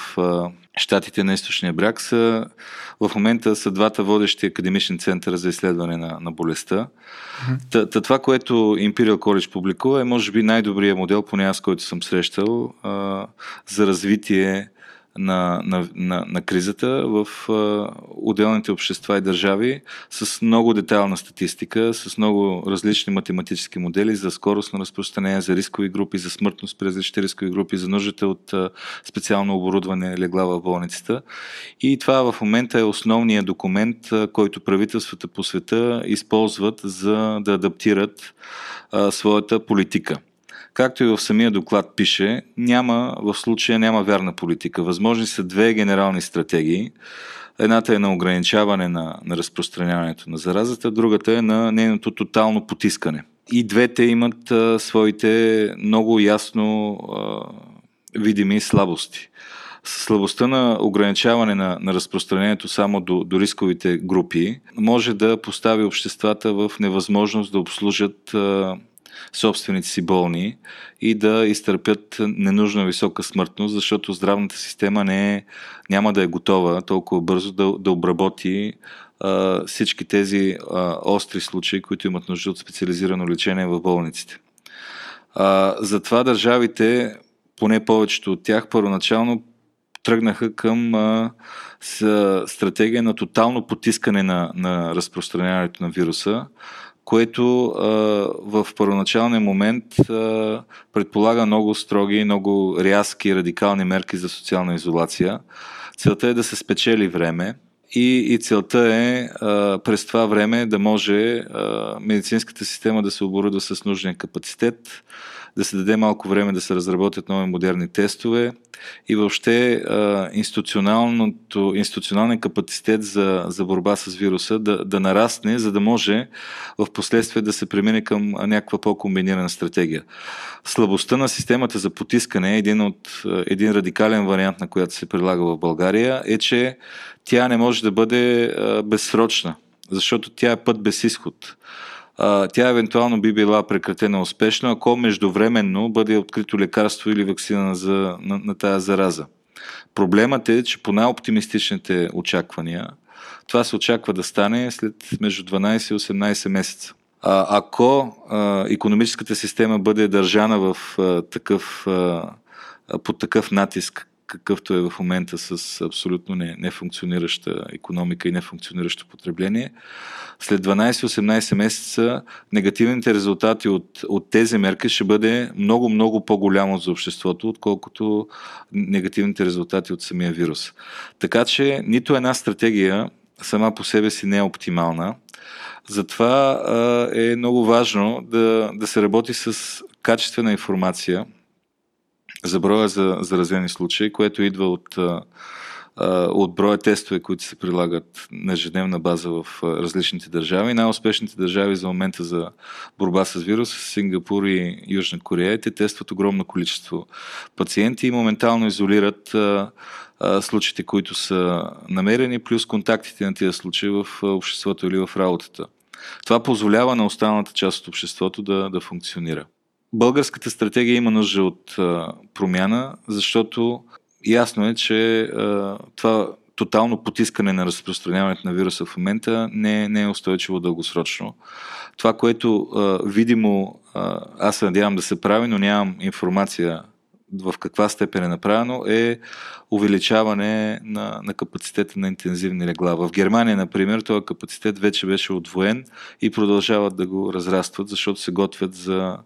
Штатите 0.78 1.24
на 1.24 1.34
източния 1.34 1.72
бряг 1.72 2.00
са 2.00 2.46
в 3.00 3.10
момента 3.14 3.56
са 3.56 3.70
двата 3.70 4.04
водещи 4.04 4.46
академични 4.46 4.98
центъра 4.98 5.36
за 5.36 5.48
изследване 5.48 5.96
на, 5.96 6.18
на 6.20 6.32
болестта. 6.32 6.86
Mm-hmm. 7.66 8.02
това, 8.02 8.18
което 8.18 8.54
Imperial 8.54 9.16
College 9.16 9.52
публикува 9.52 10.00
е 10.00 10.04
може 10.04 10.32
би 10.32 10.42
най-добрият 10.42 10.98
модел, 10.98 11.22
поне 11.22 11.44
аз, 11.44 11.60
който 11.60 11.82
съм 11.82 12.02
срещал, 12.02 12.74
а, 12.82 13.26
за 13.68 13.86
развитие 13.86 14.68
на, 15.18 15.62
на, 15.64 15.88
на, 15.94 16.24
на 16.28 16.42
кризата 16.42 16.88
в 17.06 17.26
а, 17.48 17.90
отделните 18.08 18.72
общества 18.72 19.18
и 19.18 19.20
държави 19.20 19.80
с 20.10 20.42
много 20.42 20.74
детайлна 20.74 21.16
статистика, 21.16 21.94
с 21.94 22.18
много 22.18 22.64
различни 22.66 23.12
математически 23.12 23.78
модели 23.78 24.16
за 24.16 24.30
скорост 24.30 24.72
на 24.72 24.80
разпространение, 24.80 25.40
за 25.40 25.56
рискови 25.56 25.88
групи, 25.88 26.18
за 26.18 26.30
смъртност 26.30 26.78
при 26.78 26.86
различните 26.86 27.22
рискови 27.22 27.50
групи, 27.50 27.76
за 27.76 27.88
нуждата 27.88 28.26
от 28.26 28.52
а, 28.52 28.70
специално 29.04 29.56
оборудване 29.56 30.18
легла 30.18 30.44
в 30.44 30.60
болницата. 30.60 31.22
И 31.80 31.98
това 31.98 32.32
в 32.32 32.40
момента 32.40 32.78
е 32.78 32.82
основният 32.82 33.46
документ, 33.46 34.12
а, 34.12 34.28
който 34.32 34.60
правителствата 34.60 35.28
по 35.28 35.42
света 35.42 36.02
използват 36.06 36.80
за 36.84 37.38
да 37.40 37.54
адаптират 37.54 38.34
а, 38.92 39.10
своята 39.10 39.66
политика. 39.66 40.18
Както 40.74 41.04
и 41.04 41.06
в 41.06 41.18
самия 41.18 41.50
доклад 41.50 41.96
пише, 41.96 42.42
няма, 42.56 43.16
в 43.22 43.34
случая 43.34 43.78
няма 43.78 44.02
вярна 44.02 44.32
политика. 44.32 44.82
Възможни 44.82 45.26
са 45.26 45.44
две 45.44 45.74
генерални 45.74 46.20
стратегии. 46.20 46.90
Едната 47.58 47.94
е 47.94 47.98
на 47.98 48.12
ограничаване 48.12 48.88
на, 48.88 49.18
на 49.24 49.36
разпространяването 49.36 50.30
на 50.30 50.36
заразата, 50.36 50.90
другата 50.90 51.38
е 51.38 51.42
на 51.42 51.72
нейното 51.72 52.10
тотално 52.10 52.66
потискане. 52.66 53.24
И 53.52 53.64
двете 53.64 54.04
имат 54.04 54.50
а, 54.50 54.78
своите 54.78 55.74
много 55.78 56.20
ясно 56.20 56.92
а, 56.94 57.40
видими 58.18 58.60
слабости. 58.60 59.28
Слабостта 59.84 60.46
на 60.46 60.78
ограничаване 60.80 61.54
на, 61.54 61.78
на 61.80 61.94
разпространението 61.94 62.68
само 62.68 63.00
до, 63.00 63.24
до 63.24 63.40
рисковите 63.40 63.98
групи 63.98 64.60
може 64.76 65.14
да 65.14 65.36
постави 65.36 65.84
обществата 65.84 66.52
в 66.52 66.72
невъзможност 66.80 67.52
да 67.52 67.58
обслужат 67.58 68.34
а, 68.34 68.76
собствените 69.32 69.88
си 69.88 70.02
болни 70.02 70.56
и 71.00 71.14
да 71.14 71.46
изтърпят 71.46 72.16
ненужна 72.18 72.86
висока 72.86 73.22
смъртност, 73.22 73.74
защото 73.74 74.12
здравната 74.12 74.56
система 74.56 75.04
не 75.04 75.34
е, 75.34 75.44
няма 75.90 76.12
да 76.12 76.22
е 76.22 76.26
готова 76.26 76.80
толкова 76.80 77.20
бързо 77.20 77.52
да, 77.52 77.72
да 77.78 77.90
обработи 77.90 78.72
а, 79.20 79.64
всички 79.66 80.04
тези 80.04 80.56
а, 80.70 80.96
остри 81.02 81.40
случаи, 81.40 81.82
които 81.82 82.06
имат 82.06 82.28
нужда 82.28 82.50
от 82.50 82.58
специализирано 82.58 83.28
лечение 83.28 83.66
в 83.66 83.80
болниците. 83.80 84.38
А, 85.34 85.76
затова 85.80 86.24
държавите, 86.24 87.16
поне 87.56 87.84
повечето 87.84 88.32
от 88.32 88.42
тях, 88.42 88.68
първоначално 88.68 89.42
тръгнаха 90.02 90.54
към 90.54 90.94
а, 90.94 91.30
с, 91.80 92.44
стратегия 92.46 93.02
на 93.02 93.14
тотално 93.14 93.66
потискане 93.66 94.22
на, 94.22 94.52
на 94.54 94.94
разпространяването 94.94 95.82
на 95.82 95.90
вируса, 95.90 96.46
което 97.04 97.66
а, 97.66 97.86
в 98.42 98.66
първоначалния 98.76 99.40
момент 99.40 99.84
а, 100.10 100.62
предполага 100.92 101.46
много 101.46 101.74
строги, 101.74 102.24
много 102.24 102.76
рязки, 102.80 103.34
радикални 103.34 103.84
мерки 103.84 104.16
за 104.16 104.28
социална 104.28 104.74
изолация. 104.74 105.40
Целта 105.96 106.28
е 106.28 106.34
да 106.34 106.44
се 106.44 106.56
спечели 106.56 107.08
време 107.08 107.54
и, 107.94 108.34
и 108.34 108.38
целта 108.38 108.94
е 108.94 109.28
а, 109.40 109.78
през 109.78 110.06
това 110.06 110.26
време 110.26 110.66
да 110.66 110.78
може 110.78 111.36
а, 111.36 111.96
медицинската 112.00 112.64
система 112.64 113.02
да 113.02 113.10
се 113.10 113.24
оборудва 113.24 113.60
с 113.60 113.84
нужния 113.84 114.14
капацитет, 114.14 115.04
да 115.56 115.64
се 115.64 115.76
даде 115.76 115.96
малко 115.96 116.28
време 116.28 116.52
да 116.52 116.60
се 116.60 116.74
разработят 116.74 117.28
нови 117.28 117.46
модерни 117.46 117.88
тестове 117.88 118.52
и 119.08 119.16
въобще 119.16 119.84
институционалният 120.32 122.40
капацитет 122.40 123.04
за, 123.04 123.44
за 123.48 123.64
борба 123.64 123.96
с 123.96 124.14
вируса 124.14 124.58
да, 124.58 124.84
да 124.84 125.00
нарасне, 125.00 125.58
за 125.58 125.72
да 125.72 125.80
може 125.80 126.28
в 126.78 126.86
последствие 126.92 127.42
да 127.42 127.52
се 127.52 127.66
премине 127.66 128.04
към 128.04 128.30
някаква 128.30 128.80
по-комбинирана 128.80 129.48
стратегия. 129.48 130.02
Слабостта 130.64 131.16
на 131.16 131.28
системата 131.28 131.78
за 131.78 131.90
потискане, 131.90 132.58
един, 132.58 132.80
от, 132.80 133.22
един 133.46 133.72
радикален 133.72 134.26
вариант, 134.26 134.60
на 134.60 134.68
която 134.68 134.94
се 134.94 135.06
прилага 135.06 135.42
в 135.42 135.56
България, 135.56 136.22
е, 136.26 136.38
че 136.38 136.76
тя 137.24 137.48
не 137.48 137.56
може 137.56 137.81
да 137.82 137.90
бъде 137.90 138.54
безсрочна, 138.84 139.54
защото 139.90 140.30
тя 140.30 140.52
е 140.52 140.64
път 140.64 140.82
без 140.82 141.04
изход 141.04 141.56
а, 142.18 142.48
тя 142.48 142.68
евентуално 142.68 143.20
би 143.20 143.32
била 143.32 143.66
прекратена 143.66 144.20
успешно, 144.20 144.70
ако 144.70 144.96
междувременно 144.96 145.88
бъде 145.88 146.16
открито 146.16 146.58
лекарство 146.58 147.10
или 147.10 147.24
вакцина 147.24 147.74
за, 147.74 148.16
на, 148.20 148.38
на 148.38 148.54
тази 148.54 148.84
зараза. 148.84 149.26
Проблемът 149.94 150.48
е, 150.48 150.64
че 150.64 150.82
по 150.82 150.92
най-оптимистичните 150.92 152.08
очаквания, 152.14 152.88
това 153.48 153.64
се 153.64 153.76
очаква 153.76 154.12
да 154.12 154.22
стане 154.22 154.70
след 154.70 154.94
между 155.20 155.42
12 155.42 155.94
и 155.94 155.98
18 155.98 156.48
месеца. 156.48 156.94
А, 157.22 157.46
ако 157.58 158.16
а, 158.30 158.64
економическата 158.68 159.36
система 159.36 159.78
бъде 159.78 160.08
държана 160.08 160.58
в 160.58 160.76
а, 160.98 161.22
такъв, 161.22 161.86
а, 161.86 162.30
под 163.04 163.18
такъв 163.18 163.50
натиск, 163.50 164.08
какъвто 164.26 164.74
е 164.74 164.80
в 164.80 164.92
момента 164.98 165.38
с 165.38 165.80
абсолютно 165.80 166.34
не, 166.34 166.56
нефункционираща 166.58 167.64
економика 167.72 168.28
и 168.28 168.32
нефункциониращо 168.32 169.06
потребление. 169.06 169.72
След 170.40 170.60
12-18 170.60 171.54
месеца 171.54 172.22
негативните 172.52 173.14
резултати 173.14 173.68
от, 173.68 174.04
от 174.08 174.30
тези 174.30 174.58
мерки 174.58 174.88
ще 174.88 175.04
бъде 175.04 175.50
много, 175.56 175.88
много 175.88 176.24
по-голямо 176.24 176.78
за 176.78 176.90
обществото, 176.90 177.48
отколкото 177.48 178.28
негативните 178.72 179.44
резултати 179.44 179.92
от 179.92 180.02
самия 180.02 180.32
вирус. 180.32 180.72
Така 181.18 181.44
че 181.44 181.82
нито 181.86 182.16
една 182.16 182.34
стратегия 182.34 183.10
сама 183.42 183.74
по 183.74 183.84
себе 183.84 184.10
си 184.10 184.26
не 184.26 184.36
е 184.36 184.42
оптимална. 184.42 185.14
Затова 185.88 186.62
а, 186.66 187.08
е 187.14 187.36
много 187.36 187.64
важно 187.64 188.20
да, 188.22 188.70
да 188.74 188.86
се 188.86 189.02
работи 189.02 189.34
с 189.34 189.80
качествена 190.02 190.52
информация, 190.52 191.26
за 192.44 192.60
броя 192.60 192.88
за 192.88 193.18
заразени 193.20 193.68
случаи, 193.68 194.12
което 194.12 194.42
идва 194.42 194.68
от, 194.68 194.98
от 196.28 196.54
броя 196.54 196.78
тестове, 196.78 197.20
които 197.20 197.44
се 197.44 197.56
прилагат 197.56 198.28
на 198.32 198.52
ежедневна 198.52 199.00
база 199.00 199.30
в 199.30 199.46
различните 199.62 200.30
държави. 200.30 200.74
Най-успешните 200.74 201.36
държави 201.36 201.76
за 201.76 201.86
момента 201.86 202.24
за 202.24 202.50
борба 202.98 203.24
с 203.24 203.42
вируса 203.42 203.78
са 203.78 203.88
Сингапур 203.90 204.44
и 204.44 204.84
Южна 204.88 205.18
Корея. 205.20 205.60
Те 205.60 205.70
тестват 205.70 206.10
огромно 206.10 206.44
количество 206.44 207.06
пациенти 207.56 208.06
и 208.06 208.10
моментално 208.10 208.66
изолират 208.66 209.36
случаите, 210.40 210.82
които 210.82 211.14
са 211.14 211.70
намерени, 211.88 212.38
плюс 212.38 212.66
контактите 212.66 213.24
на 213.24 213.34
тези 213.34 213.52
случаи 213.52 213.88
в 213.88 214.06
обществото 214.22 214.86
или 214.86 214.98
в 214.98 215.10
работата. 215.16 215.66
Това 216.26 216.42
позволява 216.42 216.96
на 216.96 217.06
останалата 217.06 217.52
част 217.52 217.80
от 217.80 217.88
обществото 217.88 218.42
да, 218.42 218.70
да 218.70 218.80
функционира. 218.80 219.44
Българската 219.92 220.50
стратегия 220.50 220.96
има 220.96 221.10
нужда 221.10 221.42
от 221.42 221.76
промяна, 222.34 222.94
защото 223.08 223.84
ясно 224.26 224.68
е, 224.68 224.74
че 224.74 225.30
това 225.96 226.28
тотално 226.56 227.02
потискане 227.02 227.52
на 227.52 227.66
разпространяването 227.66 228.42
на 228.44 228.54
вируса 228.54 228.84
в 228.84 228.96
момента 228.96 229.48
не, 229.52 229.88
не 229.88 230.02
е 230.02 230.08
устойчиво 230.08 230.60
дългосрочно. 230.60 231.34
Това, 231.96 232.12
което 232.12 232.68
видимо 233.06 233.80
аз 234.38 234.56
се 234.56 234.64
надявам 234.64 234.96
да 234.96 235.02
се 235.02 235.20
прави, 235.20 235.48
но 235.48 235.58
нямам 235.58 235.96
информация 236.00 236.82
в 237.40 237.54
каква 237.58 237.88
степен 237.88 238.24
е 238.24 238.28
направено, 238.28 238.84
е 238.86 239.18
увеличаване 239.70 240.80
на, 240.84 241.20
на 241.22 241.34
капацитета 241.34 241.94
на 241.96 242.08
интензивни 242.08 242.66
легла. 242.66 242.94
В 242.94 243.10
Германия, 243.10 243.56
например, 243.56 244.00
този 244.00 244.24
капацитет 244.24 244.78
вече 244.78 245.06
беше 245.06 245.32
отвоен 245.32 245.84
и 246.20 246.30
продължават 246.30 246.96
да 246.96 247.06
го 247.06 247.34
разрастват, 247.34 247.88
защото 247.88 248.20
се 248.20 248.32
готвят 248.32 248.74
за, 248.74 249.18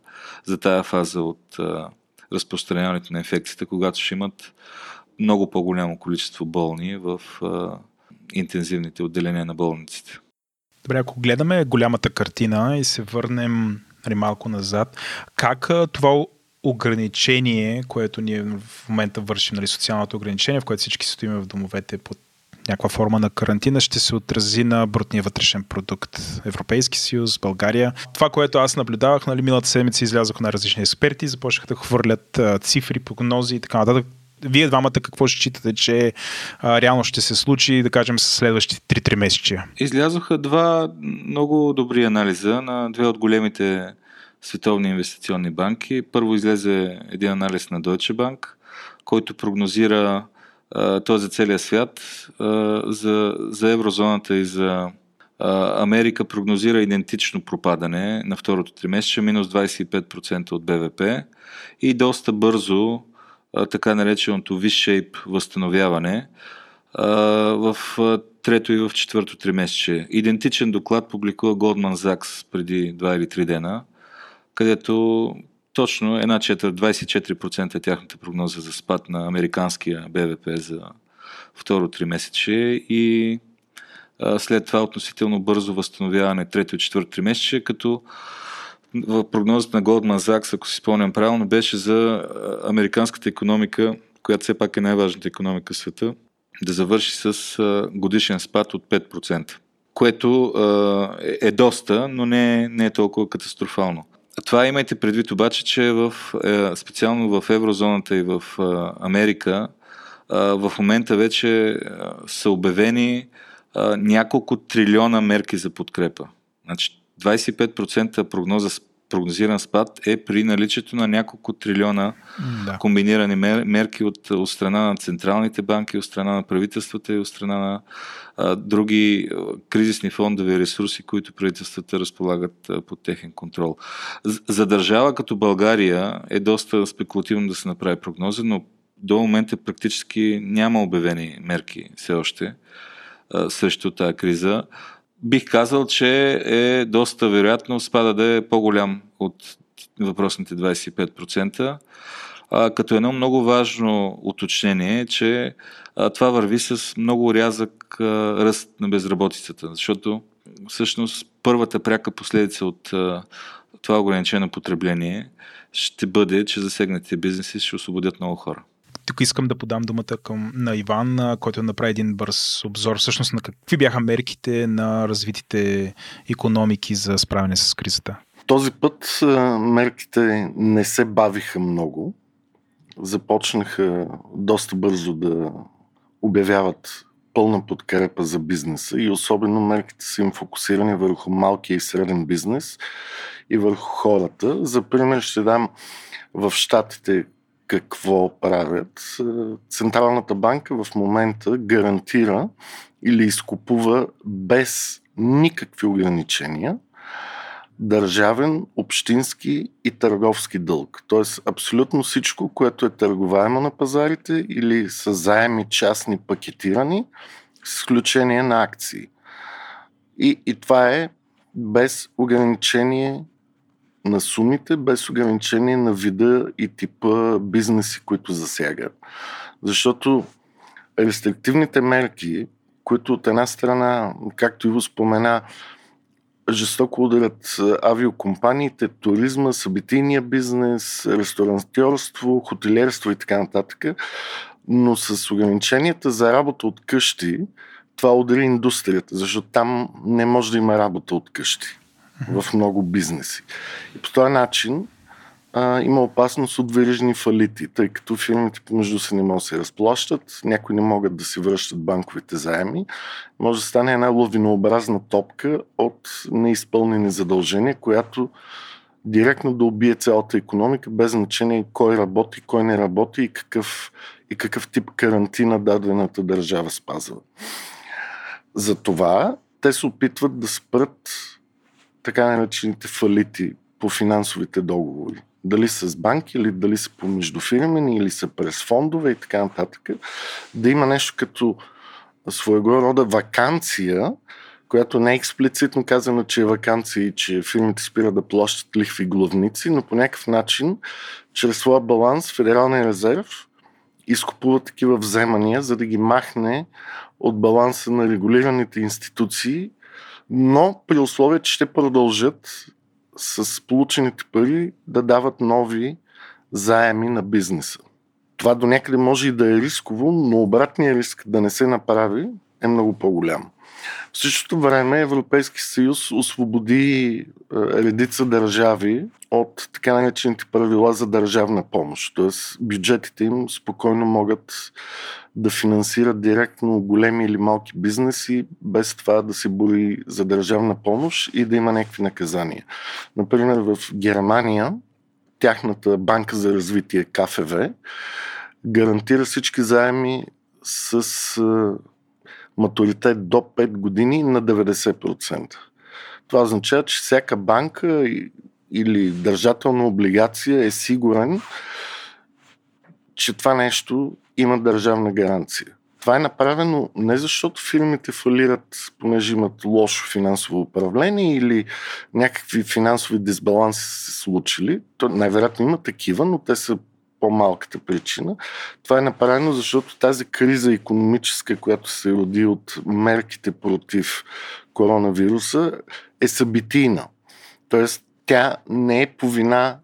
за 0.45 0.59
тая 0.59 0.83
фаза 0.83 1.21
от 1.21 1.59
а, 1.59 1.89
разпространяването 2.33 3.13
на 3.13 3.19
инфекцията, 3.19 3.67
когато 3.67 4.01
ще 4.01 4.15
имат 4.15 4.53
много 5.21 5.51
по-голямо 5.51 5.99
количество 5.99 6.47
болни 6.47 6.97
в 6.97 7.21
а, 7.43 7.79
интензивните 8.35 9.03
отделения 9.03 9.45
на 9.45 9.55
болниците. 9.55 10.19
Добре, 10.85 10.99
ако 10.99 11.21
гледаме 11.21 11.65
голямата 11.65 12.11
картина 12.11 12.79
и 12.79 12.85
се 12.85 13.03
върнем 13.03 13.81
нали, 14.07 14.15
малко 14.15 14.49
назад, 14.49 14.97
как 15.37 15.71
това 15.93 16.25
ограничение, 16.63 17.83
което 17.89 18.21
ние 18.21 18.43
в 18.43 18.89
момента 18.89 19.21
вършим, 19.21 19.57
нали, 19.57 19.67
социалното 19.67 20.17
ограничение, 20.17 20.61
в 20.61 20.65
което 20.65 20.81
всички 20.81 21.07
стоим 21.07 21.33
в 21.33 21.47
домовете 21.47 21.99
под 21.99 22.19
някаква 22.69 22.89
форма 22.89 23.19
на 23.19 23.31
карантина, 23.31 23.81
ще 23.81 24.01
се 24.01 24.17
отрази 24.17 24.65
на 24.65 24.87
брутния 24.87 25.23
вътрешен 25.23 25.65
продукт. 25.65 26.41
Европейски 26.45 26.99
съюз, 26.99 27.39
България. 27.39 27.93
Това, 28.15 28.31
което 28.31 28.59
аз 28.59 28.77
наблюдавах, 28.77 29.27
нали, 29.27 29.43
миналата 29.43 29.69
седмица 29.69 30.05
излязох 30.05 30.41
на 30.41 30.53
различни 30.53 30.83
експерти, 30.83 31.29
започнаха 31.29 31.67
да 31.67 31.75
хвърлят 31.75 32.41
цифри, 32.61 32.99
прогнози 32.99 33.57
и 33.57 33.61
така 33.61 33.79
нататък. 33.79 34.07
Вие 34.43 34.67
двамата 34.67 34.91
какво 34.91 35.27
ще 35.27 35.41
считате, 35.41 35.75
че 35.75 36.13
а, 36.59 36.81
реално 36.81 37.05
ще 37.05 37.21
се 37.21 37.35
случи, 37.35 37.83
да 37.83 37.91
кажем, 37.91 38.19
с 38.19 38.23
следващите 38.23 39.01
3-3 39.01 39.17
месечия? 39.17 39.65
Излязоха 39.79 40.39
два 40.39 40.91
много 41.03 41.73
добри 41.73 42.05
анализа 42.05 42.63
на 42.63 42.93
две 42.93 43.07
от 43.07 43.19
големите 43.19 43.87
световни 44.47 44.89
инвестиционни 44.89 45.51
банки. 45.51 46.03
Първо 46.13 46.35
излезе 46.35 47.01
един 47.11 47.31
анализ 47.31 47.71
на 47.71 47.83
Deutsche 47.83 48.15
Bank, 48.15 48.47
който 49.05 49.35
прогнозира 49.35 50.27
този 51.05 51.23
за 51.23 51.29
целия 51.29 51.59
свят, 51.59 52.01
за, 52.87 53.37
за 53.39 53.71
еврозоната 53.71 54.37
и 54.37 54.45
за 54.45 54.91
Америка 55.77 56.25
прогнозира 56.25 56.83
идентично 56.83 57.41
пропадане 57.41 58.23
на 58.25 58.37
второто 58.37 58.73
тримесечие, 58.73 59.23
минус 59.23 59.49
25% 59.49 60.53
от 60.53 60.65
БВП 60.65 61.03
и 61.81 61.95
доста 61.95 62.33
бързо 62.33 63.03
така 63.71 63.95
нареченото 63.95 64.61
V-shape 64.61 65.17
възстановяване 65.27 66.27
в 66.99 67.77
трето 68.43 68.73
и 68.73 68.79
в 68.79 68.91
четвърто 68.95 69.37
тримесечие. 69.37 70.07
Идентичен 70.11 70.71
доклад 70.71 71.09
публикува 71.09 71.55
Goldman 71.55 71.95
Sachs 71.95 72.47
преди 72.51 72.95
2 72.95 73.17
или 73.17 73.27
3 73.27 73.45
дена– 73.45 73.83
където 74.57 75.35
точно 75.73 76.19
една 76.19 76.39
четвърт, 76.39 76.75
24% 76.75 77.75
е 77.75 77.81
тяхната 77.81 78.17
прогноза 78.17 78.61
за 78.61 78.73
спад 78.73 79.09
на 79.09 79.27
американския 79.27 80.07
БВП 80.11 80.49
за 80.57 80.81
второ 81.55 81.89
три 81.89 82.05
месече 82.05 82.53
и 82.89 83.39
а, 84.19 84.39
след 84.39 84.67
това 84.67 84.83
относително 84.83 85.41
бързо 85.41 85.75
възстановяване 85.75 86.45
трето 86.45 86.75
и 86.75 86.79
четвърто 86.79 87.11
три 87.11 87.21
месече, 87.21 87.65
като 87.65 88.03
в 88.95 89.31
прогнозата 89.31 89.77
на 89.77 89.83
Goldman 89.83 90.19
Sachs, 90.19 90.55
ако 90.55 90.69
си 90.69 90.77
спомням 90.77 91.13
правилно, 91.13 91.49
беше 91.49 91.77
за 91.77 92.25
американската 92.69 93.29
економика, 93.29 93.97
която 94.23 94.43
все 94.43 94.59
пак 94.59 94.77
е 94.77 94.81
най-важната 94.81 95.29
економика 95.29 95.75
в 95.75 95.77
света, 95.77 96.15
да 96.63 96.73
завърши 96.73 97.17
с 97.17 97.59
годишен 97.95 98.41
спад 98.41 98.75
от 98.75 98.85
5%, 98.85 99.57
което 99.95 100.53
е, 101.23 101.49
е 101.49 101.51
доста, 101.51 102.09
но 102.09 102.27
не, 102.27 102.69
не 102.69 102.87
е 102.87 102.91
толкова 102.91 103.29
катастрофално. 103.29 104.05
Това 104.45 104.67
имайте 104.67 104.95
предвид 104.95 105.31
обаче, 105.31 105.65
че 105.65 105.93
в, 105.93 106.15
е, 106.45 106.77
специално 106.77 107.41
в 107.41 107.51
еврозоната 107.51 108.17
и 108.17 108.23
в 108.23 108.43
е, 108.59 108.63
Америка 109.05 109.69
е, 110.33 110.37
в 110.37 110.73
момента 110.79 111.17
вече 111.17 111.81
са 112.27 112.51
обявени 112.51 113.27
няколко 113.97 114.57
трилиона 114.57 115.21
мерки 115.21 115.57
за 115.57 115.71
подкрепа. 115.71 116.29
Значи 116.65 117.03
25% 117.23 118.23
прогноза 118.25 118.71
прогнозиран 119.09 119.59
спад 119.59 120.01
е 120.07 120.17
при 120.17 120.45
наличието 120.45 120.97
на 120.97 121.09
няколко 121.09 121.53
трилиона 121.53 122.13
да. 122.67 122.79
комбинирани 122.79 123.37
мер, 123.37 123.65
мерки 123.65 124.05
от, 124.05 124.31
от 124.31 124.51
страна 124.51 124.89
на 124.89 124.97
централните 124.97 125.63
банки, 125.63 125.99
от 125.99 126.05
страна 126.05 126.35
на 126.35 126.43
правителствата 126.43 127.15
и 127.15 127.19
от 127.19 127.29
страна 127.29 127.59
на 127.59 127.81
а, 128.37 128.57
други 128.57 129.29
а, 129.33 129.37
кризисни 129.69 130.11
фондови 130.11 130.59
ресурси, 130.59 131.03
които 131.03 131.33
правителствата 131.33 132.01
разполагат 132.01 132.71
а, 132.71 132.81
под 132.81 133.03
техен 133.03 133.33
контрол. 133.33 133.77
За 134.49 134.67
държава 134.67 135.15
като 135.15 135.37
България 135.37 136.21
е 136.31 136.41
доста 136.41 136.87
спекулативно 136.87 137.49
да 137.49 137.55
се 137.55 137.69
направи 137.69 138.01
прогноза, 138.01 138.43
но 138.45 138.65
до 138.97 139.19
момента 139.19 139.57
практически 139.57 140.41
няма 140.43 140.83
обявени 140.83 141.39
мерки 141.43 141.89
все 141.97 142.13
още 142.13 142.55
а, 143.35 143.51
срещу 143.51 143.91
тази 143.91 144.15
криза 144.15 144.63
бих 145.27 145.45
казал, 145.45 145.87
че 145.87 146.33
е 146.45 146.85
доста 146.85 147.29
вероятно 147.29 147.81
спада 147.81 148.15
да 148.15 148.25
е 148.25 148.49
по-голям 148.49 149.03
от 149.19 149.57
въпросните 150.01 150.55
25%. 150.55 151.79
а, 152.51 152.71
като 152.71 152.95
едно 152.95 153.13
много 153.13 153.45
важно 153.45 154.19
уточнение 154.23 155.01
е, 155.01 155.07
че 155.07 155.55
а, 155.97 156.11
това 156.11 156.31
върви 156.31 156.59
с 156.59 156.97
много 156.97 157.35
рязък 157.35 157.97
а, 158.01 158.05
ръст 158.45 158.71
на 158.81 158.89
безработицата, 158.89 159.69
защото 159.71 160.23
всъщност 160.69 161.27
първата 161.43 161.79
пряка 161.79 162.11
последица 162.11 162.67
от 162.67 162.93
а, 162.93 163.23
това 163.83 164.01
ограничено 164.01 164.49
потребление 164.49 165.31
ще 165.73 166.07
бъде, 166.07 166.45
че 166.45 166.61
засегнатите 166.61 167.17
бизнеси 167.17 167.61
ще 167.61 167.77
освободят 167.77 168.21
много 168.21 168.37
хора. 168.37 168.63
Тук 169.07 169.21
искам 169.21 169.49
да 169.49 169.55
подам 169.55 169.83
думата 169.83 170.17
към, 170.23 170.53
на 170.55 170.77
Иван, 170.77 171.37
който 171.41 171.63
направи 171.63 171.91
един 171.91 172.15
бърз 172.15 172.65
обзор 172.65 172.99
всъщност 172.99 173.33
на 173.33 173.41
какви 173.41 173.77
бяха 173.77 174.01
мерките 174.01 174.67
на 174.67 175.09
развитите 175.09 175.95
економики 176.31 176.95
за 176.95 177.19
справяне 177.19 177.57
с 177.57 177.75
кризата. 177.75 178.17
Този 178.47 178.71
път 178.71 179.19
мерките 179.61 180.53
не 180.57 180.85
се 180.85 181.05
бавиха 181.05 181.61
много. 181.61 182.15
Започнаха 183.03 184.07
доста 184.37 184.77
бързо 184.77 185.15
да 185.15 185.53
обявяват 186.23 187.05
пълна 187.35 187.67
подкрепа 187.67 188.25
за 188.25 188.39
бизнеса 188.39 189.01
и 189.01 189.11
особено 189.11 189.61
мерките 189.61 190.05
са 190.05 190.23
им 190.23 190.33
фокусирани 190.33 190.95
върху 190.95 191.31
малкия 191.31 191.77
и 191.77 191.81
среден 191.81 192.27
бизнес 192.27 192.79
и 193.51 193.59
върху 193.59 193.83
хората. 193.83 194.65
За 194.65 194.83
пример 194.83 195.21
ще 195.21 195.43
дам 195.43 195.69
в 196.35 196.51
Штатите 196.51 197.25
какво 197.67 198.41
правят. 198.41 199.17
Централната 199.71 200.35
банка 200.35 200.85
в 200.85 200.95
момента 200.95 201.59
гарантира 201.59 202.49
или 203.03 203.25
изкупува 203.25 204.07
без 204.25 205.03
никакви 205.17 205.87
ограничения 205.87 206.79
държавен, 207.79 208.67
общински 208.77 209.69
и 209.85 209.91
търговски 209.91 210.59
дълг. 210.59 211.03
Тоест 211.07 211.43
абсолютно 211.47 212.03
всичко, 212.03 212.49
което 212.49 212.87
е 212.87 212.91
търговаемо 212.91 213.61
на 213.61 213.71
пазарите 213.71 214.47
или 214.49 214.91
са 214.91 215.15
заеми 215.15 215.67
частни 215.71 216.19
пакетирани, 216.19 217.07
с 217.65 217.75
изключение 217.79 218.43
на 218.43 218.63
акции. 218.63 219.07
И, 220.19 220.41
и 220.47 220.55
това 220.55 220.91
е 220.91 221.09
без 221.55 222.09
ограничение 222.19 223.25
на 224.09 224.21
сумите, 224.21 224.77
без 224.77 225.11
ограничение 225.11 225.77
на 225.77 225.93
вида 225.93 226.47
и 226.59 226.69
типа 226.69 227.39
бизнеси, 227.39 228.01
които 228.05 228.33
засягат. 228.33 228.99
Защото 229.63 230.25
рестриктивните 230.99 231.81
мерки, 231.81 232.47
които 232.85 233.13
от 233.13 233.27
една 233.27 233.47
страна, 233.47 234.15
както 234.37 234.69
Иво 234.69 234.81
спомена, 234.81 235.43
жестоко 236.51 237.05
ударят 237.05 237.57
авиокомпаниите, 237.83 238.89
туризма, 238.89 239.53
събитийния 239.53 240.23
бизнес, 240.23 241.07
ресторантьорство, 241.07 242.41
хотелиерство 242.41 243.11
и 243.11 243.17
така 243.17 243.39
нататък. 243.39 243.85
Но 244.69 244.97
с 244.97 245.31
ограниченията 245.31 246.11
за 246.11 246.33
работа 246.33 246.67
от 246.67 246.81
къщи, 246.87 247.41
това 247.97 248.15
удари 248.15 248.45
индустрията, 248.45 249.17
защото 249.17 249.49
там 249.49 249.89
не 250.05 250.27
може 250.27 250.53
да 250.53 250.59
има 250.59 250.79
работа 250.79 251.15
от 251.15 251.31
къщи 251.31 251.79
в 252.29 252.55
много 252.55 252.83
бизнеси. 252.83 253.43
И 253.97 253.99
по 253.99 254.13
този 254.13 254.33
начин 254.33 254.89
а, 255.53 255.81
има 255.81 256.03
опасност 256.03 256.59
от 256.59 256.75
верижни 256.75 257.15
фалити, 257.15 257.69
тъй 257.69 257.89
като 257.89 258.17
фирмите 258.17 258.61
помежду 258.61 258.99
се 258.99 259.15
не 259.15 259.23
могат 259.23 259.37
да 259.37 259.45
се 259.45 259.59
разплащат, 259.59 260.41
някои 260.45 260.75
не 260.75 260.83
могат 260.83 261.17
да 261.17 261.25
си 261.25 261.41
връщат 261.41 261.85
банковите 261.85 262.37
заеми. 262.37 262.87
Може 263.39 263.61
да 263.61 263.67
стане 263.67 263.93
една 263.93 264.09
лавинообразна 264.09 265.01
топка 265.09 265.61
от 265.79 266.09
неизпълнени 266.31 267.11
задължения, 267.11 267.75
която 267.75 268.31
директно 269.05 269.55
да 269.55 269.65
убие 269.65 269.95
цялата 269.95 270.37
економика, 270.37 270.91
без 270.91 271.11
значение 271.11 271.65
кой 271.73 271.97
работи, 271.97 272.41
кой 272.41 272.65
не 272.65 272.79
работи 272.79 273.23
и 273.23 273.29
какъв, 273.29 273.93
и 274.31 274.37
какъв 274.37 274.69
тип 274.69 274.91
карантина 274.97 275.59
дадената 275.59 276.23
държава 276.23 276.71
спазва. 276.71 277.17
Затова 278.55 279.37
те 279.61 279.73
се 279.73 279.87
опитват 279.87 280.39
да 280.39 280.49
спрат 280.49 281.11
така 282.07 282.37
наречените 282.37 282.89
фалити 282.89 283.53
по 283.79 283.89
финансовите 283.89 284.61
договори. 284.61 285.23
Дали 285.45 285.69
с 285.69 285.97
банки, 285.97 286.39
или 286.39 286.53
дали 286.53 286.77
са 286.77 286.91
по 286.91 287.09
междуфирмени, 287.09 287.97
или 287.97 288.11
са 288.11 288.29
през 288.29 288.65
фондове 288.65 289.11
и 289.11 289.15
така 289.15 289.43
нататък, 289.43 289.91
да 290.55 290.71
има 290.71 290.87
нещо 290.87 291.15
като 291.17 291.57
своего 292.29 292.83
рода 292.83 293.05
вакансия, 293.05 294.13
която 294.69 295.01
не 295.01 295.13
е 295.13 295.15
експлицитно 295.15 295.85
казано, 295.85 296.25
че 296.25 296.41
е 296.41 296.45
вакансия 296.45 297.07
и 297.07 297.13
че 297.13 297.43
фирмите 297.43 297.83
спират 297.83 298.15
да 298.15 298.23
плащат 298.23 298.77
лихви 298.77 299.07
главници, 299.07 299.71
но 299.71 299.83
по 299.83 299.95
някакъв 299.95 300.27
начин, 300.27 300.79
чрез 301.33 301.59
своя 301.59 301.81
баланс, 301.81 302.33
Федералния 302.33 302.85
резерв 302.85 303.49
изкупува 304.07 304.61
такива 304.61 304.97
вземания, 304.97 305.63
за 305.63 305.77
да 305.77 305.87
ги 305.87 305.99
махне 305.99 306.67
от 307.21 307.41
баланса 307.41 307.91
на 307.91 308.09
регулираните 308.09 308.81
институции, 308.81 309.71
но 310.31 310.83
при 310.87 310.99
условие, 310.99 311.41
че 311.41 311.53
ще 311.53 311.67
продължат 311.67 312.67
с 313.17 313.67
получените 313.67 314.25
пари 314.33 314.73
да 314.87 315.03
дават 315.03 315.41
нови 315.41 315.97
заеми 316.53 317.09
на 317.09 317.23
бизнеса. 317.23 317.79
Това 318.37 318.55
до 318.55 318.67
някъде 318.67 318.97
може 318.97 319.29
и 319.29 319.33
да 319.33 319.51
е 319.53 319.61
рисково, 319.61 320.13
но 320.13 320.37
обратният 320.37 320.97
риск 320.97 321.23
да 321.27 321.41
не 321.41 321.51
се 321.51 321.67
направи 321.67 322.29
е 322.63 322.69
много 322.69 322.93
по-голям. 322.93 323.51
В 324.13 324.19
същото 324.19 324.61
време 324.61 325.01
Европейски 325.01 325.63
съюз 325.63 326.13
освободи 326.13 327.17
е, 327.19 327.25
редица 327.57 328.27
държави 328.27 329.07
от 329.41 329.69
така 329.73 329.95
наречените 329.95 330.45
правила 330.53 330.93
за 330.93 331.07
държавна 331.07 331.63
помощ. 331.71 332.15
Тоест 332.15 332.57
бюджетите 332.61 333.25
им 333.25 333.49
спокойно 333.49 334.07
могат 334.07 334.73
да 335.37 335.51
финансират 335.51 336.21
директно 336.21 336.81
големи 336.81 337.25
или 337.25 337.37
малки 337.37 337.73
бизнеси, 337.75 338.47
без 338.63 338.95
това 338.95 339.23
да 339.23 339.35
се 339.35 339.49
бори 339.49 339.99
за 340.07 340.25
държавна 340.25 340.75
помощ 340.75 341.35
и 341.35 341.45
да 341.45 341.57
има 341.57 341.73
някакви 341.73 342.03
наказания. 342.03 342.65
Например, 343.17 343.59
в 343.59 343.79
Германия 343.95 344.73
тяхната 345.39 345.99
банка 345.99 346.37
за 346.37 346.55
развитие 346.55 347.05
КФВ 347.05 347.73
гарантира 348.67 349.25
всички 349.25 349.63
заеми 349.63 350.25
с 350.63 351.03
матуритет 352.59 353.29
до 353.29 353.37
5 353.37 353.67
години 353.67 354.23
на 354.23 354.43
90%. 354.43 355.55
Това 356.29 356.43
означава, 356.43 356.83
че 356.83 356.99
всяка 356.99 357.37
банка 357.37 358.09
или 358.73 359.11
държателна 359.11 359.87
облигация 359.87 360.65
е 360.65 360.71
сигурен, 360.71 361.41
че 363.15 363.33
това 363.33 363.55
нещо 363.55 364.17
има 364.37 364.59
държавна 364.59 365.13
гаранция. 365.13 365.67
Това 366.01 366.17
е 366.17 366.21
направено 366.21 366.91
не 366.97 367.17
защото 367.17 367.63
фирмите 367.71 368.13
фалират, 368.13 368.77
понеже 368.99 369.33
имат 369.33 369.65
лошо 369.65 370.11
финансово 370.11 370.61
управление 370.61 371.37
или 371.37 371.65
някакви 372.15 372.63
финансови 372.63 373.19
дисбаланси 373.19 373.81
са 373.81 373.89
се 373.89 374.13
случили. 374.21 374.81
То 374.97 375.09
най-вероятно 375.09 375.67
има 375.67 375.83
такива, 375.83 376.25
но 376.25 376.39
те 376.39 376.57
са 376.57 376.79
по-малката 377.21 377.79
причина. 377.79 378.37
Това 378.83 378.99
е 378.99 379.03
направено, 379.03 379.53
защото 379.53 379.99
тази 379.99 380.25
криза 380.25 380.73
економическа, 380.73 381.57
която 381.57 381.91
се 381.91 382.13
роди 382.13 382.47
от 382.47 382.79
мерките 382.87 383.51
против 383.51 384.25
коронавируса, 384.75 385.73
е 386.21 386.29
събитийна. 386.29 387.07
Тоест, 387.69 388.06
тя 388.27 388.57
не 388.69 389.03
е 389.03 389.07
по 389.07 389.29
вина 389.29 389.79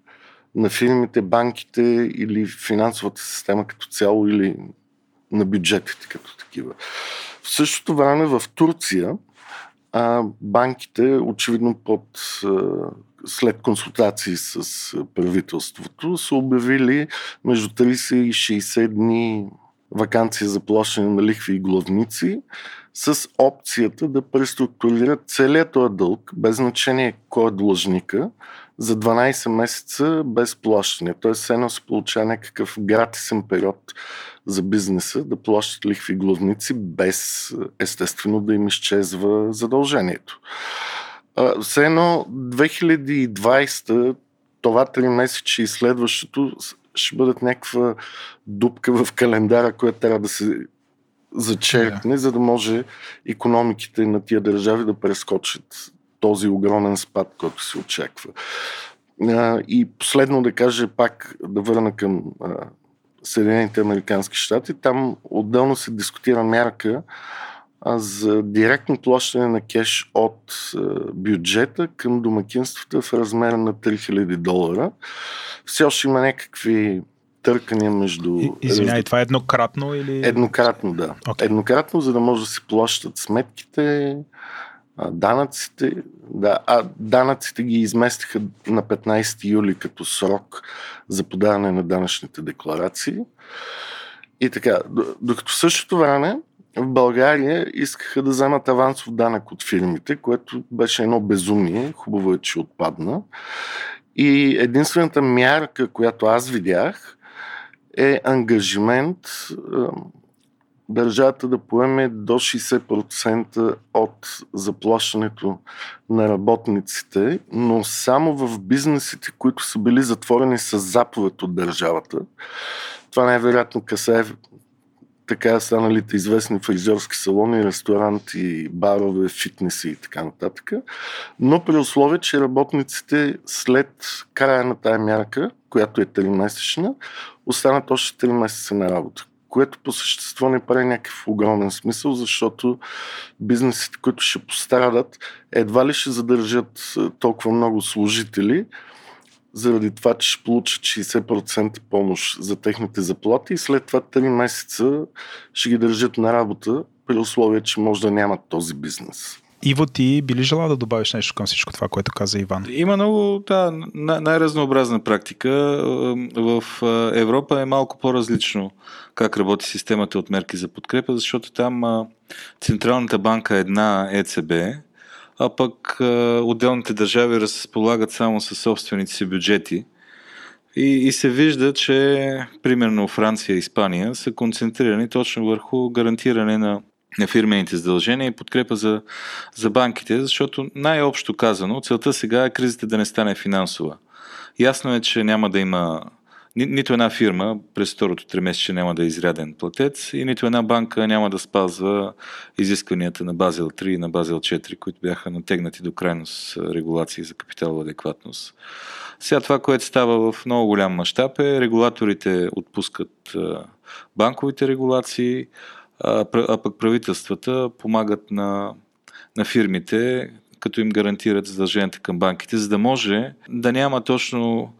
на 0.54 0.70
фирмите, 0.70 1.22
банките 1.22 1.82
или 2.14 2.46
финансовата 2.46 3.22
система 3.22 3.66
като 3.66 3.88
цяло 3.88 4.28
или 4.28 4.56
на 5.32 5.44
бюджетите 5.44 6.06
като 6.08 6.36
такива. 6.36 6.74
В 7.42 7.50
същото 7.50 7.96
време 7.96 8.26
в 8.26 8.42
Турция 8.54 9.16
а, 9.92 10.22
банките, 10.40 11.02
очевидно 11.02 11.74
под 11.74 12.06
след 13.26 13.62
консултации 13.62 14.36
с 14.36 14.94
правителството, 15.14 16.18
са 16.18 16.34
обявили 16.34 17.08
между 17.44 17.68
30 17.68 18.14
и 18.14 18.32
60 18.32 18.88
дни 18.88 19.48
вакансия 19.90 20.48
за 20.48 20.60
плащане 20.60 21.08
на 21.08 21.22
лихви 21.22 21.54
и 21.54 21.60
главници 21.60 22.40
с 22.94 23.28
опцията 23.38 24.08
да 24.08 24.22
преструктурират 24.22 25.22
целият 25.26 25.72
този 25.72 25.94
дълг, 25.94 26.30
без 26.36 26.56
значение 26.56 27.16
кой 27.28 27.48
е 27.48 27.50
длъжника, 27.50 28.30
за 28.78 28.96
12 28.96 29.50
месеца 29.50 30.22
без 30.26 30.56
плащане. 30.56 31.14
Тоест, 31.20 31.50
едно 31.50 31.70
се 31.70 31.80
получава 31.80 32.26
някакъв 32.26 32.76
гратисен 32.80 33.42
период 33.48 33.92
за 34.46 34.62
бизнеса 34.62 35.24
да 35.24 35.36
плащат 35.36 35.86
лихви 35.86 36.14
главници, 36.14 36.74
без 36.74 37.52
естествено 37.78 38.40
да 38.40 38.54
им 38.54 38.68
изчезва 38.68 39.52
задължението. 39.52 40.40
Все 41.62 41.86
едно 41.86 42.26
2020 42.30 44.16
това 44.60 44.86
3 44.86 45.08
месече 45.08 45.62
и 45.62 45.66
следващото 45.66 46.56
ще 46.94 47.16
бъдат 47.16 47.42
някаква 47.42 47.94
дупка 48.46 49.04
в 49.04 49.12
календара, 49.12 49.72
която 49.72 49.98
трябва 49.98 50.18
да 50.18 50.28
се 50.28 50.58
зачеркне, 51.34 52.14
yeah. 52.14 52.18
за 52.18 52.32
да 52.32 52.38
може 52.38 52.84
економиките 53.26 54.06
на 54.06 54.24
тия 54.24 54.40
държави 54.40 54.84
да 54.84 54.94
прескочат 54.94 55.92
този 56.20 56.48
огромен 56.48 56.96
спад, 56.96 57.34
който 57.38 57.64
се 57.64 57.78
очаква. 57.78 58.30
и 59.68 59.88
последно 59.98 60.42
да 60.42 60.52
кажа 60.52 60.88
пак, 60.88 61.36
да 61.48 61.60
върна 61.60 61.96
към 61.96 62.22
Съединените 63.22 63.80
Американски 63.80 64.36
щати. 64.36 64.74
Там 64.74 65.16
отделно 65.24 65.76
се 65.76 65.90
дискутира 65.90 66.44
мярка 66.44 67.02
за 67.86 68.42
директно 68.42 68.98
плащане 68.98 69.46
на 69.46 69.60
кеш 69.60 70.10
от 70.14 70.72
бюджета 71.14 71.88
към 71.96 72.22
домакинствата 72.22 73.02
в 73.02 73.12
размер 73.12 73.52
на 73.52 73.74
3000 73.74 74.36
долара. 74.36 74.90
Все 75.66 75.84
още 75.84 76.08
има 76.08 76.20
някакви 76.20 77.02
търкания 77.42 77.90
между... 77.90 78.38
Извинявай, 78.62 79.02
това 79.02 79.18
е 79.18 79.22
еднократно 79.22 79.94
или... 79.94 80.26
Еднократно, 80.26 80.94
да. 80.94 81.14
Okay. 81.26 81.42
Еднократно, 81.42 82.00
за 82.00 82.12
да 82.12 82.20
може 82.20 82.42
да 82.42 82.48
се 82.48 82.60
плащат 82.68 83.18
сметките, 83.18 84.16
данъците. 85.10 85.92
Да, 86.34 86.58
а 86.66 86.84
данъците 86.96 87.62
ги 87.62 87.78
изместиха 87.78 88.40
на 88.66 88.82
15 88.82 89.44
юли 89.44 89.74
като 89.74 90.04
срок 90.04 90.62
за 91.08 91.24
подаване 91.24 91.72
на 91.72 91.82
данъчните 91.82 92.42
декларации. 92.42 93.18
И 94.40 94.50
така, 94.50 94.78
докато 95.20 95.52
в 95.52 95.56
същото 95.56 95.98
време 95.98 96.38
в 96.76 96.86
България 96.86 97.66
искаха 97.74 98.22
да 98.22 98.30
вземат 98.30 98.68
авансов 98.68 99.14
данък 99.14 99.52
от 99.52 99.62
фирмите, 99.62 100.16
което 100.16 100.62
беше 100.70 101.02
едно 101.02 101.20
безумие. 101.20 101.92
Хубаво 101.96 102.34
е, 102.34 102.38
че 102.38 102.60
отпадна. 102.60 103.20
И 104.16 104.56
единствената 104.58 105.22
мярка, 105.22 105.88
която 105.88 106.26
аз 106.26 106.50
видях, 106.50 107.16
е 107.96 108.20
ангажимент 108.24 109.18
държавата 110.88 111.48
да 111.48 111.58
поеме 111.58 112.08
до 112.08 112.32
60% 112.32 113.74
от 113.94 114.26
заплащането 114.54 115.58
на 116.10 116.28
работниците, 116.28 117.38
но 117.52 117.84
само 117.84 118.36
в 118.36 118.60
бизнесите, 118.60 119.32
които 119.38 119.64
са 119.64 119.78
били 119.78 120.02
затворени 120.02 120.58
с 120.58 120.78
заповед 120.78 121.42
от 121.42 121.54
държавата. 121.54 122.18
Това 123.10 123.24
най-вероятно 123.24 123.80
касае 123.80 124.24
така 125.26 125.60
станалите 125.60 126.16
известни 126.16 126.58
фризьорски 126.58 127.16
салони, 127.16 127.64
ресторанти, 127.64 128.68
барове, 128.68 129.28
фитнеси 129.28 129.88
и 129.88 129.96
така 129.96 130.24
нататък. 130.24 130.72
Но 131.40 131.64
при 131.64 131.76
условие, 131.76 132.18
че 132.18 132.40
работниците 132.40 133.38
след 133.46 133.94
края 134.34 134.64
на 134.64 134.74
тая 134.74 134.98
мярка, 134.98 135.50
която 135.70 136.00
е 136.00 136.06
3 136.06 136.28
месечна, 136.28 136.94
останат 137.46 137.90
още 137.90 138.26
3 138.26 138.32
месеца 138.32 138.74
на 138.74 138.90
работа 138.90 139.26
което 139.52 139.78
по 139.78 139.92
същество 139.92 140.48
не 140.48 140.60
прави 140.60 140.84
някакъв 140.84 141.24
огромен 141.26 141.70
смисъл, 141.70 142.12
защото 142.12 142.78
бизнесите, 143.40 143.98
които 144.02 144.22
ще 144.22 144.38
пострадат, 144.38 145.18
едва 145.52 145.86
ли 145.86 145.92
ще 145.92 146.10
задържат 146.10 146.94
толкова 147.18 147.52
много 147.52 147.82
служители, 147.82 148.66
заради 149.52 149.90
това, 149.90 150.14
че 150.14 150.30
ще 150.30 150.44
получат 150.44 150.82
60% 150.82 151.80
помощ 151.90 152.42
за 152.42 152.56
техните 152.56 153.00
заплати 153.00 153.54
и 153.54 153.58
след 153.58 153.86
това 153.86 154.00
3 154.00 154.28
месеца 154.28 155.00
ще 155.54 155.68
ги 155.68 155.78
държат 155.78 156.18
на 156.18 156.32
работа, 156.32 156.84
при 157.06 157.18
условие, 157.18 157.60
че 157.60 157.80
може 157.80 158.00
да 158.00 158.10
нямат 158.10 158.40
този 158.48 158.74
бизнес. 158.74 159.38
Иво, 159.64 159.86
ти 159.86 160.22
би 160.22 160.34
ли 160.34 160.42
желал 160.42 160.68
да 160.68 160.76
добавиш 160.76 161.12
нещо 161.12 161.34
към 161.34 161.46
всичко 161.46 161.72
това, 161.72 161.88
което 161.88 162.12
каза 162.12 162.38
Иван? 162.38 162.66
Има 162.70 162.96
много 162.96 163.44
да, 163.46 163.72
най-разнообразна 163.94 165.00
практика. 165.00 165.50
В 166.36 166.64
Европа 167.14 167.60
е 167.60 167.64
малко 167.64 167.98
по-различно 167.98 168.70
как 169.14 169.36
работи 169.36 169.66
системата 169.66 170.18
от 170.18 170.30
мерки 170.30 170.56
за 170.56 170.68
подкрепа, 170.68 171.16
защото 171.16 171.52
там 171.52 172.06
Централната 172.60 173.18
банка 173.18 173.56
е 173.56 173.60
една 173.60 174.08
ЕЦБ, 174.12 174.52
а 175.38 175.56
пък 175.56 175.96
отделните 176.42 176.94
държави 176.94 177.40
разполагат 177.40 178.10
само 178.10 178.40
със 178.40 178.58
собствените 178.58 179.12
си 179.12 179.26
бюджети. 179.26 179.84
И, 180.76 180.86
и 180.86 181.12
се 181.12 181.30
вижда, 181.30 181.72
че 181.72 182.46
примерно 182.62 183.08
Франция 183.08 183.56
и 183.56 183.58
Испания 183.58 184.14
са 184.14 184.32
концентрирани 184.32 185.08
точно 185.08 185.46
върху 185.46 185.90
гарантиране 185.90 186.58
на 186.58 186.80
на 187.18 187.26
фирмените 187.26 187.76
задължения 187.76 188.26
и 188.26 188.36
подкрепа 188.36 188.76
за, 188.76 189.02
за 189.54 189.70
банките, 189.70 190.20
защото 190.20 190.70
най-общо 190.74 191.34
казано, 191.34 191.80
целта 191.80 192.12
сега 192.12 192.44
е 192.44 192.50
кризата 192.50 192.86
да 192.86 192.98
не 192.98 193.04
стане 193.04 193.34
финансова. 193.34 193.96
Ясно 194.58 194.94
е, 194.94 195.00
че 195.00 195.24
няма 195.24 195.50
да 195.50 195.58
има 195.58 196.04
ни, 196.56 196.66
нито 196.66 196.92
една 196.92 197.10
фирма 197.10 197.56
през 197.74 197.94
второто 197.94 198.26
тримесечие 198.26 198.74
няма 198.74 198.94
да 198.94 199.02
е 199.02 199.06
изряден 199.06 199.54
платец 199.58 200.12
и 200.12 200.24
нито 200.24 200.46
една 200.46 200.62
банка 200.62 201.08
няма 201.08 201.30
да 201.30 201.38
спазва 201.38 202.12
изискванията 202.58 203.24
на 203.24 203.34
Базел 203.34 203.70
3 203.70 203.86
и 203.86 203.98
на 203.98 204.10
Базел 204.10 204.40
4, 204.40 204.78
които 204.78 205.00
бяха 205.02 205.30
натегнати 205.30 205.82
до 205.82 205.92
крайност 205.92 206.56
регулации 206.56 207.24
за 207.24 207.34
капиталова 207.34 207.82
адекватност. 207.82 208.54
Сега 209.20 209.40
това, 209.40 209.58
което 209.58 209.84
става 209.84 210.32
в 210.32 210.46
много 210.46 210.66
голям 210.66 210.92
мащаб 210.92 211.38
е 211.38 211.60
регулаторите 211.60 212.48
отпускат 212.56 213.36
банковите 214.16 214.68
регулации, 214.68 215.46
а, 216.04 216.24
пък 216.62 216.78
правителствата 216.78 217.70
помагат 217.78 218.30
на, 218.30 218.74
на 219.36 219.44
фирмите, 219.44 220.30
като 220.60 220.80
им 220.80 220.90
гарантират 220.90 221.46
задълженията 221.46 222.00
към 222.00 222.18
банките, 222.18 222.56
за 222.56 222.68
да 222.68 222.78
може 222.78 223.34
да 223.48 223.72
няма 223.72 224.00
точно 224.00 224.72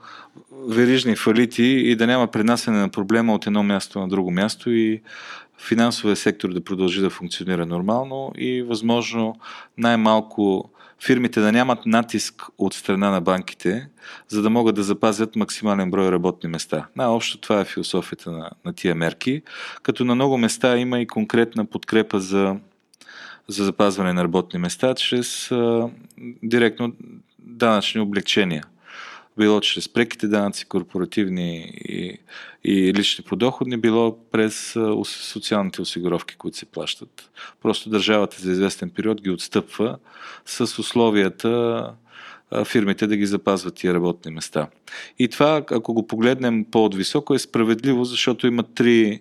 верижни 0.68 1.16
фалити 1.16 1.64
и 1.64 1.96
да 1.96 2.06
няма 2.06 2.26
пренасене 2.26 2.78
на 2.78 2.88
проблема 2.88 3.35
от 3.35 3.46
едно 3.46 3.62
място 3.62 4.00
на 4.00 4.08
друго 4.08 4.30
място 4.30 4.70
и 4.70 5.02
финансовия 5.58 6.16
сектор 6.16 6.52
да 6.52 6.64
продължи 6.64 7.00
да 7.00 7.11
функционира 7.11 7.66
нормално 7.66 8.32
и 8.38 8.62
възможно 8.62 9.37
най-малко 9.78 10.70
фирмите 11.04 11.40
да 11.40 11.52
нямат 11.52 11.86
натиск 11.86 12.42
от 12.58 12.74
страна 12.74 13.10
на 13.10 13.20
банките, 13.20 13.88
за 14.28 14.42
да 14.42 14.50
могат 14.50 14.74
да 14.74 14.82
запазят 14.82 15.36
максимален 15.36 15.90
брой 15.90 16.12
работни 16.12 16.48
места. 16.48 16.86
Най-общо 16.96 17.38
това 17.38 17.60
е 17.60 17.64
философията 17.64 18.30
на, 18.30 18.50
на 18.64 18.72
тия 18.72 18.94
мерки, 18.94 19.42
като 19.82 20.04
на 20.04 20.14
много 20.14 20.38
места 20.38 20.76
има 20.76 21.00
и 21.00 21.06
конкретна 21.06 21.64
подкрепа 21.64 22.20
за, 22.20 22.56
за 23.48 23.64
запазване 23.64 24.12
на 24.12 24.24
работни 24.24 24.58
места 24.58 24.94
чрез 24.94 25.50
а, 25.50 25.88
директно 26.42 26.92
данъчни 27.38 28.00
облегчения 28.00 28.64
било 29.38 29.60
чрез 29.60 29.88
преките 29.88 30.28
данъци, 30.28 30.64
корпоративни 30.64 31.72
и, 31.88 32.18
и 32.64 32.94
лични 32.94 33.24
подоходни, 33.24 33.76
било 33.76 34.18
през 34.32 34.76
социалните 35.04 35.82
осигуровки, 35.82 36.36
които 36.36 36.56
се 36.56 36.66
плащат. 36.66 37.30
Просто 37.62 37.90
държавата 37.90 38.36
за 38.40 38.52
известен 38.52 38.90
период 38.90 39.22
ги 39.22 39.30
отстъпва 39.30 39.98
с 40.46 40.78
условията 40.78 41.94
фирмите 42.64 43.06
да 43.06 43.16
ги 43.16 43.26
запазват 43.26 43.74
тия 43.74 43.94
работни 43.94 44.32
места. 44.32 44.66
И 45.18 45.28
това, 45.28 45.56
ако 45.70 45.94
го 45.94 46.06
погледнем 46.06 46.64
по-отвисоко, 46.70 47.34
е 47.34 47.38
справедливо, 47.38 48.04
защото 48.04 48.46
има 48.46 48.62
три 48.62 49.20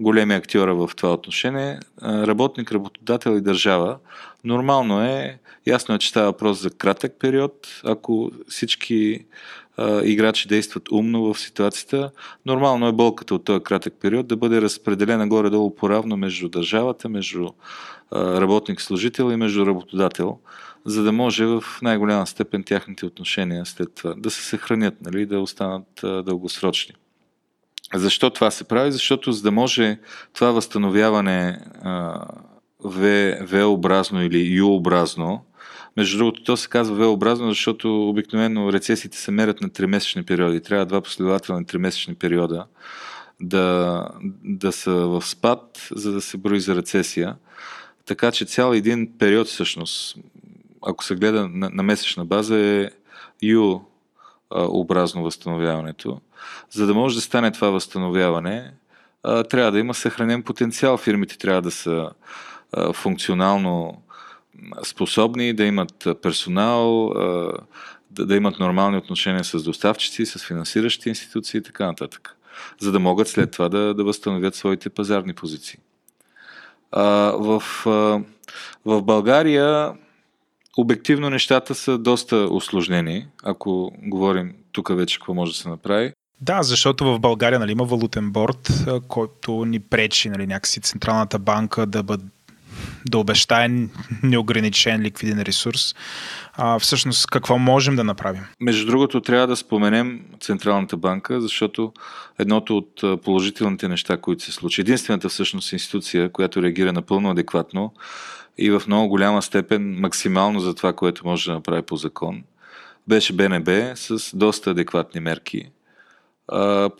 големи 0.00 0.34
актьора 0.34 0.74
в 0.74 0.90
това 0.96 1.12
отношение. 1.12 1.78
Работник, 2.02 2.72
работодател 2.72 3.30
и 3.30 3.40
държава. 3.40 3.98
Нормално 4.44 5.02
е, 5.02 5.38
ясно 5.66 5.94
е, 5.94 5.98
че 5.98 6.08
става 6.08 6.26
въпрос 6.26 6.62
за 6.62 6.70
кратък 6.70 7.12
период. 7.18 7.80
Ако 7.84 8.30
всички 8.48 9.24
играчи 10.04 10.48
действат 10.48 10.92
умно 10.92 11.34
в 11.34 11.40
ситуацията, 11.40 12.10
нормално 12.46 12.88
е 12.88 12.92
болката 12.92 13.34
от 13.34 13.44
този 13.44 13.62
кратък 13.62 13.94
период 14.00 14.26
да 14.26 14.36
бъде 14.36 14.60
разпределена 14.60 15.28
горе-долу 15.28 15.74
поравно 15.74 16.16
между 16.16 16.48
държавата, 16.48 17.08
между 17.08 17.48
работник-служител 18.12 19.32
и 19.32 19.36
между 19.36 19.66
работодател, 19.66 20.38
за 20.84 21.02
да 21.02 21.12
може 21.12 21.46
в 21.46 21.64
най-голяма 21.82 22.26
степен 22.26 22.64
тяхните 22.64 23.06
отношения 23.06 23.66
след 23.66 23.94
това 23.94 24.14
да 24.16 24.30
се 24.30 24.42
съхранят, 24.42 24.94
нали, 25.02 25.26
да 25.26 25.40
останат 25.40 26.04
а, 26.04 26.22
дългосрочни. 26.22 26.94
Защо 27.94 28.30
това 28.30 28.50
се 28.50 28.64
прави? 28.64 28.92
Защото 28.92 29.32
за 29.32 29.42
да 29.42 29.50
може 29.50 29.98
това 30.32 30.50
възстановяване 30.50 31.58
V-образно 32.82 34.20
или 34.20 34.60
U-образно, 34.60 35.40
между 35.96 36.18
другото, 36.18 36.44
то 36.44 36.56
се 36.56 36.68
казва 36.68 36.96
V-образно, 36.96 37.48
защото 37.48 38.08
обикновено 38.08 38.72
рецесиите 38.72 39.16
се 39.16 39.30
мерят 39.30 39.60
на 39.60 39.68
3-месечни 39.68 40.24
периоди. 40.24 40.62
Трябва 40.62 40.86
два 40.86 41.00
последователни 41.00 41.66
3-месечни 41.66 42.14
периода 42.14 42.66
да, 43.40 44.08
да 44.44 44.72
са 44.72 44.92
в 44.92 45.22
спад, 45.26 45.88
за 45.96 46.12
да 46.12 46.20
се 46.20 46.36
брои 46.36 46.60
за 46.60 46.76
рецесия. 46.76 47.36
Така 48.04 48.32
че 48.32 48.44
цял 48.44 48.72
един 48.72 49.18
период 49.18 49.46
всъщност, 49.46 50.16
ако 50.86 51.04
се 51.04 51.14
гледа 51.14 51.48
на, 51.48 51.70
на 51.70 51.82
месечна 51.82 52.24
база, 52.24 52.58
е 52.58 52.90
U 53.42 53.80
образно 54.54 55.22
възстановяването. 55.22 56.20
За 56.70 56.86
да 56.86 56.94
може 56.94 57.14
да 57.14 57.20
стане 57.20 57.52
това 57.52 57.70
възстановяване, 57.70 58.72
трябва 59.22 59.72
да 59.72 59.78
има 59.78 59.94
съхранен 59.94 60.42
потенциал. 60.42 60.96
Фирмите 60.96 61.38
трябва 61.38 61.62
да 61.62 61.70
са 61.70 62.10
функционално 62.92 64.02
способни, 64.84 65.52
да 65.52 65.64
имат 65.64 66.08
персонал, 66.22 67.12
да, 68.10 68.26
да 68.26 68.36
имат 68.36 68.58
нормални 68.58 68.96
отношения 68.96 69.44
с 69.44 69.62
доставчици, 69.62 70.26
с 70.26 70.46
финансиращи 70.46 71.08
институции 71.08 71.58
и 71.58 71.62
така 71.62 71.86
нататък, 71.86 72.36
за 72.80 72.92
да 72.92 72.98
могат 72.98 73.28
след 73.28 73.50
това 73.50 73.68
да, 73.68 73.94
да 73.94 74.04
възстановят 74.04 74.54
своите 74.54 74.90
пазарни 74.90 75.34
позиции. 75.34 75.78
А, 76.92 77.02
в, 77.36 77.62
а, 77.86 77.90
в 78.84 79.02
България 79.02 79.92
обективно 80.78 81.30
нещата 81.30 81.74
са 81.74 81.98
доста 81.98 82.36
осложнени, 82.36 83.26
ако 83.42 83.92
говорим 84.02 84.52
тук 84.72 84.96
вече 84.96 85.18
какво 85.18 85.34
може 85.34 85.52
да 85.52 85.58
се 85.58 85.68
направи. 85.68 86.12
Да, 86.40 86.62
защото 86.62 87.04
в 87.04 87.20
България 87.20 87.58
нали, 87.58 87.72
има 87.72 87.84
валутен 87.84 88.30
борт, 88.30 88.72
който 89.08 89.64
ни 89.64 89.80
пречи 89.80 90.28
нали, 90.28 90.46
някакси 90.46 90.80
Централната 90.80 91.38
банка 91.38 91.86
да, 91.86 92.02
бъд, 92.02 92.20
да 93.08 93.18
обещае 93.18 93.68
неограничен 94.22 95.02
ликвиден 95.02 95.42
ресурс. 95.42 95.94
А, 96.52 96.78
всъщност, 96.78 97.26
какво 97.26 97.58
можем 97.58 97.96
да 97.96 98.04
направим? 98.04 98.42
Между 98.60 98.86
другото, 98.86 99.20
трябва 99.20 99.46
да 99.46 99.56
споменем 99.56 100.20
Централната 100.40 100.96
банка, 100.96 101.40
защото 101.40 101.92
едното 102.38 102.76
от 102.76 103.22
положителните 103.22 103.88
неща, 103.88 104.16
които 104.16 104.42
се 104.44 104.52
случи, 104.52 104.80
единствената 104.80 105.28
всъщност 105.28 105.72
институция, 105.72 106.32
която 106.32 106.62
реагира 106.62 106.92
напълно 106.92 107.30
адекватно 107.30 107.92
и 108.58 108.70
в 108.70 108.82
много 108.86 109.08
голяма 109.08 109.42
степен 109.42 110.00
максимално 110.00 110.60
за 110.60 110.74
това, 110.74 110.92
което 110.92 111.26
може 111.26 111.50
да 111.50 111.54
направи 111.54 111.82
по 111.82 111.96
закон, 111.96 112.42
беше 113.08 113.32
БНБ 113.32 113.70
с 113.94 114.36
доста 114.36 114.70
адекватни 114.70 115.20
мерки. 115.20 115.70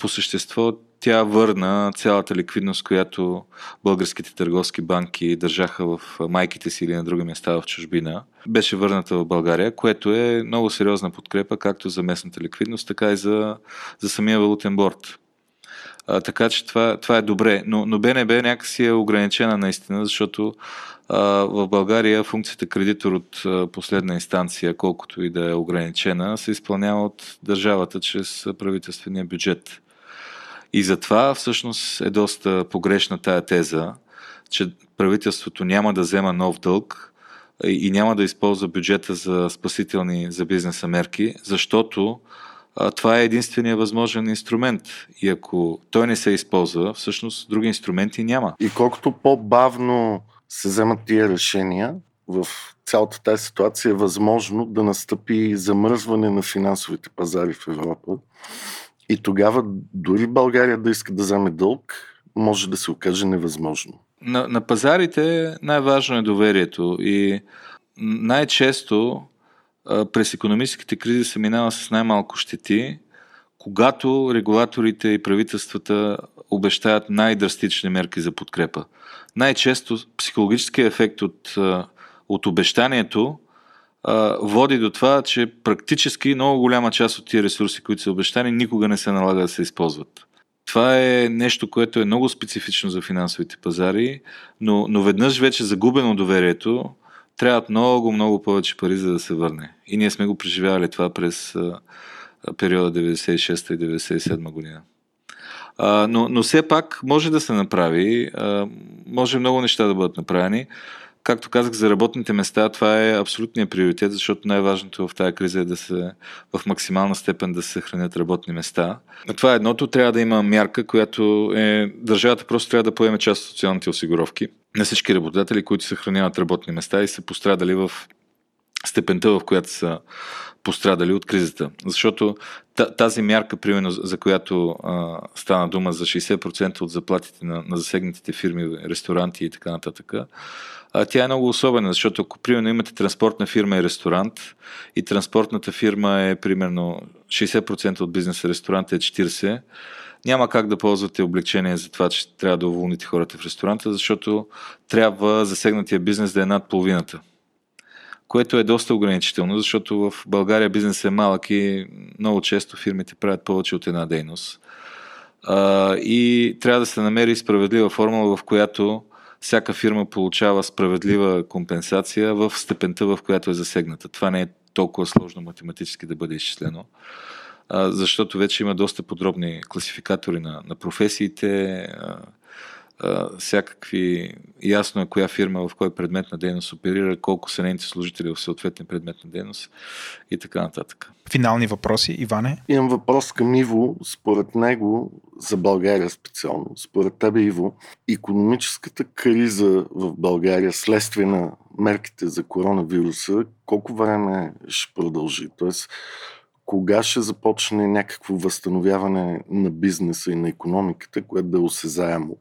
По 0.00 0.08
същество 0.08 0.72
тя 1.00 1.22
върна 1.22 1.90
цялата 1.96 2.34
ликвидност, 2.34 2.84
която 2.84 3.44
българските 3.84 4.34
търговски 4.34 4.82
банки 4.82 5.36
държаха 5.36 5.86
в 5.86 6.00
майките 6.28 6.70
си 6.70 6.84
или 6.84 6.94
на 6.94 7.04
други 7.04 7.24
места 7.24 7.52
в 7.52 7.62
чужбина. 7.66 8.22
Беше 8.48 8.76
върната 8.76 9.16
в 9.16 9.24
България, 9.24 9.76
което 9.76 10.14
е 10.14 10.42
много 10.46 10.70
сериозна 10.70 11.10
подкрепа 11.10 11.56
както 11.56 11.88
за 11.88 12.02
местната 12.02 12.40
ликвидност, 12.40 12.88
така 12.88 13.10
и 13.12 13.16
за, 13.16 13.56
за 13.98 14.08
самия 14.08 14.40
валутен 14.40 14.76
борт. 14.76 15.18
А, 16.06 16.20
така 16.20 16.48
че 16.48 16.66
това, 16.66 16.96
това 16.96 17.16
е 17.16 17.22
добре. 17.22 17.62
Но, 17.66 17.86
но 17.86 17.98
БНБ 17.98 18.42
някакси 18.42 18.84
е 18.84 18.92
ограничена 18.92 19.58
наистина, 19.58 20.04
защото 20.04 20.54
в 21.08 21.68
България 21.68 22.24
функцията 22.24 22.66
кредитор 22.66 23.12
от 23.12 23.42
последна 23.72 24.14
инстанция, 24.14 24.76
колкото 24.76 25.22
и 25.22 25.30
да 25.30 25.50
е 25.50 25.54
ограничена, 25.54 26.38
се 26.38 26.50
изпълнява 26.50 27.04
от 27.04 27.36
държавата 27.42 28.00
чрез 28.00 28.46
правителствения 28.58 29.24
бюджет. 29.24 29.82
И 30.72 30.82
затова 30.82 31.34
всъщност 31.34 32.00
е 32.00 32.10
доста 32.10 32.64
погрешна 32.70 33.18
тая 33.18 33.46
теза, 33.46 33.94
че 34.50 34.70
правителството 34.96 35.64
няма 35.64 35.94
да 35.94 36.00
взема 36.00 36.32
нов 36.32 36.58
дълг 36.58 37.12
и 37.64 37.90
няма 37.90 38.16
да 38.16 38.24
използва 38.24 38.68
бюджета 38.68 39.14
за 39.14 39.50
спасителни 39.50 40.32
за 40.32 40.44
бизнеса 40.44 40.88
мерки, 40.88 41.34
защото 41.44 42.20
а, 42.76 42.90
това 42.90 43.18
е 43.18 43.24
единствения 43.24 43.76
възможен 43.76 44.28
инструмент. 44.28 44.82
И 45.22 45.28
ако 45.28 45.80
той 45.90 46.06
не 46.06 46.16
се 46.16 46.30
използва, 46.30 46.94
всъщност 46.94 47.50
други 47.50 47.68
инструменти 47.68 48.24
няма. 48.24 48.54
И 48.60 48.70
колкото 48.70 49.12
по-бавно 49.12 50.20
се 50.48 50.68
вземат 50.68 50.98
тия 51.06 51.28
решения, 51.28 51.94
в 52.28 52.46
цялата 52.86 53.22
тази 53.22 53.44
ситуация 53.44 53.90
е 53.90 53.94
възможно 53.94 54.66
да 54.66 54.82
настъпи 54.82 55.56
замръзване 55.56 56.30
на 56.30 56.42
финансовите 56.42 57.10
пазари 57.16 57.52
в 57.52 57.68
Европа. 57.68 58.12
И 59.08 59.16
тогава 59.16 59.64
дори 59.94 60.26
България 60.26 60.78
да 60.78 60.90
иска 60.90 61.12
да 61.12 61.22
вземе 61.22 61.50
дълг, 61.50 61.94
може 62.36 62.70
да 62.70 62.76
се 62.76 62.90
окаже 62.90 63.26
невъзможно. 63.26 63.92
На, 64.22 64.48
на 64.48 64.60
пазарите 64.60 65.56
най-важно 65.62 66.16
е 66.16 66.22
доверието 66.22 66.96
и 67.00 67.40
най-често 67.98 69.22
през 70.12 70.34
економическите 70.34 70.96
кризи 70.96 71.24
се 71.24 71.38
минава 71.38 71.72
с 71.72 71.90
най-малко 71.90 72.36
щети, 72.36 72.98
когато 73.58 74.30
регулаторите 74.34 75.08
и 75.08 75.22
правителствата 75.22 76.18
обещаят 76.50 77.10
най-драстични 77.10 77.90
мерки 77.90 78.20
за 78.20 78.32
подкрепа. 78.32 78.84
Най-често 79.36 79.98
психологическият 80.16 80.92
ефект 80.92 81.22
от, 81.22 81.54
от 82.28 82.46
обещанието 82.46 83.38
води 84.42 84.78
до 84.78 84.90
това, 84.90 85.22
че 85.22 85.52
практически 85.64 86.34
много 86.34 86.60
голяма 86.60 86.90
част 86.90 87.18
от 87.18 87.26
тия 87.26 87.42
ресурси, 87.42 87.82
които 87.82 88.02
са 88.02 88.10
обещани, 88.10 88.52
никога 88.52 88.88
не 88.88 88.96
се 88.96 89.12
налага 89.12 89.40
да 89.40 89.48
се 89.48 89.62
използват. 89.62 90.26
Това 90.66 90.98
е 90.98 91.28
нещо, 91.28 91.70
което 91.70 92.00
е 92.00 92.04
много 92.04 92.28
специфично 92.28 92.90
за 92.90 93.00
финансовите 93.00 93.56
пазари, 93.56 94.20
но, 94.60 94.86
но 94.88 95.02
веднъж 95.02 95.38
вече 95.38 95.64
загубено 95.64 96.16
доверието, 96.16 96.90
трябват 97.36 97.68
много, 97.68 98.12
много 98.12 98.42
повече 98.42 98.76
пари, 98.76 98.96
за 98.96 99.12
да 99.12 99.18
се 99.18 99.34
върне. 99.34 99.74
И 99.86 99.96
ние 99.96 100.10
сме 100.10 100.26
го 100.26 100.38
преживявали 100.38 100.88
това 100.88 101.10
през 101.10 101.54
а, 101.54 101.78
периода 102.56 103.00
96 103.00 103.74
и 103.74 103.78
97 103.78 104.50
година. 104.50 104.80
А, 105.78 106.06
но, 106.10 106.28
но 106.28 106.42
все 106.42 106.68
пак 106.68 107.00
може 107.02 107.30
да 107.30 107.40
се 107.40 107.52
направи, 107.52 108.30
а, 108.34 108.68
може 109.06 109.38
много 109.38 109.60
неща 109.60 109.86
да 109.86 109.94
бъдат 109.94 110.16
направени. 110.16 110.66
Както 111.24 111.50
казах, 111.50 111.72
за 111.72 111.90
работните 111.90 112.32
места 112.32 112.68
това 112.68 113.02
е 113.02 113.20
абсолютният 113.20 113.70
приоритет, 113.70 114.12
защото 114.12 114.48
най-важното 114.48 115.08
в 115.08 115.14
тази 115.14 115.34
криза 115.34 115.60
е 115.60 115.64
да 115.64 115.76
се 115.76 116.12
в 116.56 116.66
максимална 116.66 117.14
степен 117.14 117.52
да 117.52 117.62
се 117.62 117.72
съхранят 117.72 118.16
работни 118.16 118.54
места. 118.54 118.98
Това 119.36 119.52
е 119.52 119.56
едното. 119.56 119.86
Трябва 119.86 120.12
да 120.12 120.20
има 120.20 120.42
мярка, 120.42 120.86
която 120.86 121.52
е... 121.56 121.92
Държавата 121.96 122.44
просто 122.44 122.70
трябва 122.70 122.82
да 122.82 122.94
поеме 122.94 123.18
част 123.18 123.42
от 123.42 123.48
социалните 123.48 123.90
осигуровки 123.90 124.48
на 124.76 124.84
всички 124.84 125.14
работодатели, 125.14 125.64
които 125.64 125.84
съхраняват 125.84 126.38
работни 126.38 126.72
места 126.72 127.02
и 127.02 127.08
са 127.08 127.22
пострадали 127.22 127.74
в 127.74 127.90
степента, 128.86 129.30
в 129.30 129.40
която 129.40 129.70
са 129.70 129.98
пострадали 130.62 131.12
от 131.12 131.26
кризата. 131.26 131.70
Защото 131.86 132.36
тази 132.96 133.22
мярка, 133.22 133.56
примерно, 133.56 133.90
за 133.90 134.16
която 134.16 134.70
а, 134.70 135.18
стана 135.34 135.68
дума 135.68 135.92
за 135.92 136.04
60% 136.04 136.80
от 136.80 136.90
заплатите 136.90 137.46
на, 137.46 137.64
на 137.68 137.76
засегнатите 137.76 138.32
фирми, 138.32 138.78
ресторанти 138.88 139.44
и 139.44 139.50
така 139.50 139.70
нататък, 139.70 140.12
а, 140.92 141.04
тя 141.04 141.24
е 141.24 141.26
много 141.26 141.48
особена, 141.48 141.88
защото 141.88 142.22
ако 142.22 142.38
примерно 142.38 142.68
имате 142.68 142.94
транспортна 142.94 143.46
фирма 143.46 143.76
и 143.76 143.82
ресторант 143.82 144.32
и 144.96 145.02
транспортната 145.02 145.72
фирма 145.72 146.20
е 146.20 146.36
примерно 146.36 147.00
60% 147.28 148.00
от 148.00 148.12
бизнеса, 148.12 148.48
ресторанта 148.48 148.96
е 148.96 148.98
40%, 148.98 149.60
няма 150.24 150.48
как 150.48 150.68
да 150.68 150.76
ползвате 150.76 151.22
облегчение 151.22 151.76
за 151.76 151.90
това, 151.90 152.08
че 152.08 152.36
трябва 152.36 152.56
да 152.56 152.66
уволните 152.66 153.06
хората 153.06 153.38
в 153.38 153.44
ресторанта, 153.44 153.92
защото 153.92 154.46
трябва 154.88 155.46
засегнатия 155.46 156.00
бизнес 156.00 156.32
да 156.32 156.42
е 156.42 156.46
над 156.46 156.68
половината. 156.68 157.20
Което 158.32 158.58
е 158.58 158.64
доста 158.64 158.94
ограничително, 158.94 159.58
защото 159.58 160.10
в 160.10 160.24
България 160.26 160.70
бизнес 160.70 161.04
е 161.04 161.10
малък 161.10 161.50
и 161.50 161.86
много 162.18 162.40
често 162.40 162.76
фирмите 162.76 163.14
правят 163.14 163.44
повече 163.44 163.76
от 163.76 163.86
една 163.86 164.06
дейност. 164.06 164.60
и 165.96 166.56
трябва 166.60 166.80
да 166.80 166.86
се 166.86 167.00
намери 167.00 167.36
справедлива 167.36 167.90
формула, 167.90 168.36
в 168.36 168.42
която 168.42 169.02
всяка 169.40 169.72
фирма 169.72 170.10
получава 170.10 170.62
справедлива 170.62 171.48
компенсация 171.48 172.34
в 172.34 172.52
степента, 172.56 173.06
в 173.06 173.18
която 173.26 173.50
е 173.50 173.54
засегната. 173.54 174.08
Това 174.08 174.30
не 174.30 174.42
е 174.42 174.46
толкова 174.74 175.06
сложно 175.06 175.42
математически 175.42 176.06
да 176.06 176.16
бъде 176.16 176.34
изчислено, 176.34 176.84
защото 177.72 178.38
вече 178.38 178.62
има 178.62 178.74
доста 178.74 179.02
подробни 179.02 179.60
класификатори 179.68 180.40
на, 180.40 180.62
на 180.66 180.74
професиите, 180.74 181.86
всякакви, 183.38 184.34
ясно 184.62 185.02
е 185.02 185.06
коя 185.06 185.28
фирма 185.28 185.68
в 185.68 185.74
кой 185.74 185.94
предмет 185.94 186.26
на 186.32 186.38
дейност 186.38 186.72
оперира, 186.72 187.20
колко 187.20 187.50
са 187.50 187.62
нейните 187.62 187.84
служители 187.84 188.34
в 188.34 188.40
съответния 188.40 188.86
предмет 188.86 189.16
на 189.24 189.30
дейност 189.30 189.70
и 190.30 190.38
така 190.38 190.62
нататък. 190.62 191.12
Финални 191.30 191.66
въпроси, 191.66 192.12
Иване? 192.12 192.62
Имам 192.68 192.88
въпрос 192.88 193.32
към 193.32 193.54
Иво. 193.54 193.96
Според 194.04 194.54
него, 194.54 195.12
за 195.38 195.56
България 195.56 196.10
специално, 196.10 196.66
според 196.76 197.14
тебе, 197.14 197.40
Иво, 197.40 197.76
економическата 198.08 199.04
криза 199.04 199.84
в 199.90 200.12
България 200.18 200.72
следствие 200.72 201.26
на 201.26 201.52
мерките 201.78 202.26
за 202.26 202.42
коронавируса, 202.42 203.44
колко 203.66 203.94
време 203.94 204.52
ще 204.68 204.94
продължи? 204.94 205.48
Тоест, 205.58 205.90
кога 206.66 207.02
ще 207.02 207.20
започне 207.20 207.88
някакво 207.88 208.36
възстановяване 208.36 209.40
на 209.50 209.70
бизнеса 209.70 210.32
и 210.32 210.34
на 210.34 210.48
економиката, 210.48 211.22
което 211.22 211.48
да 211.48 211.58
е 211.58 211.60
осезаемо 211.60 212.36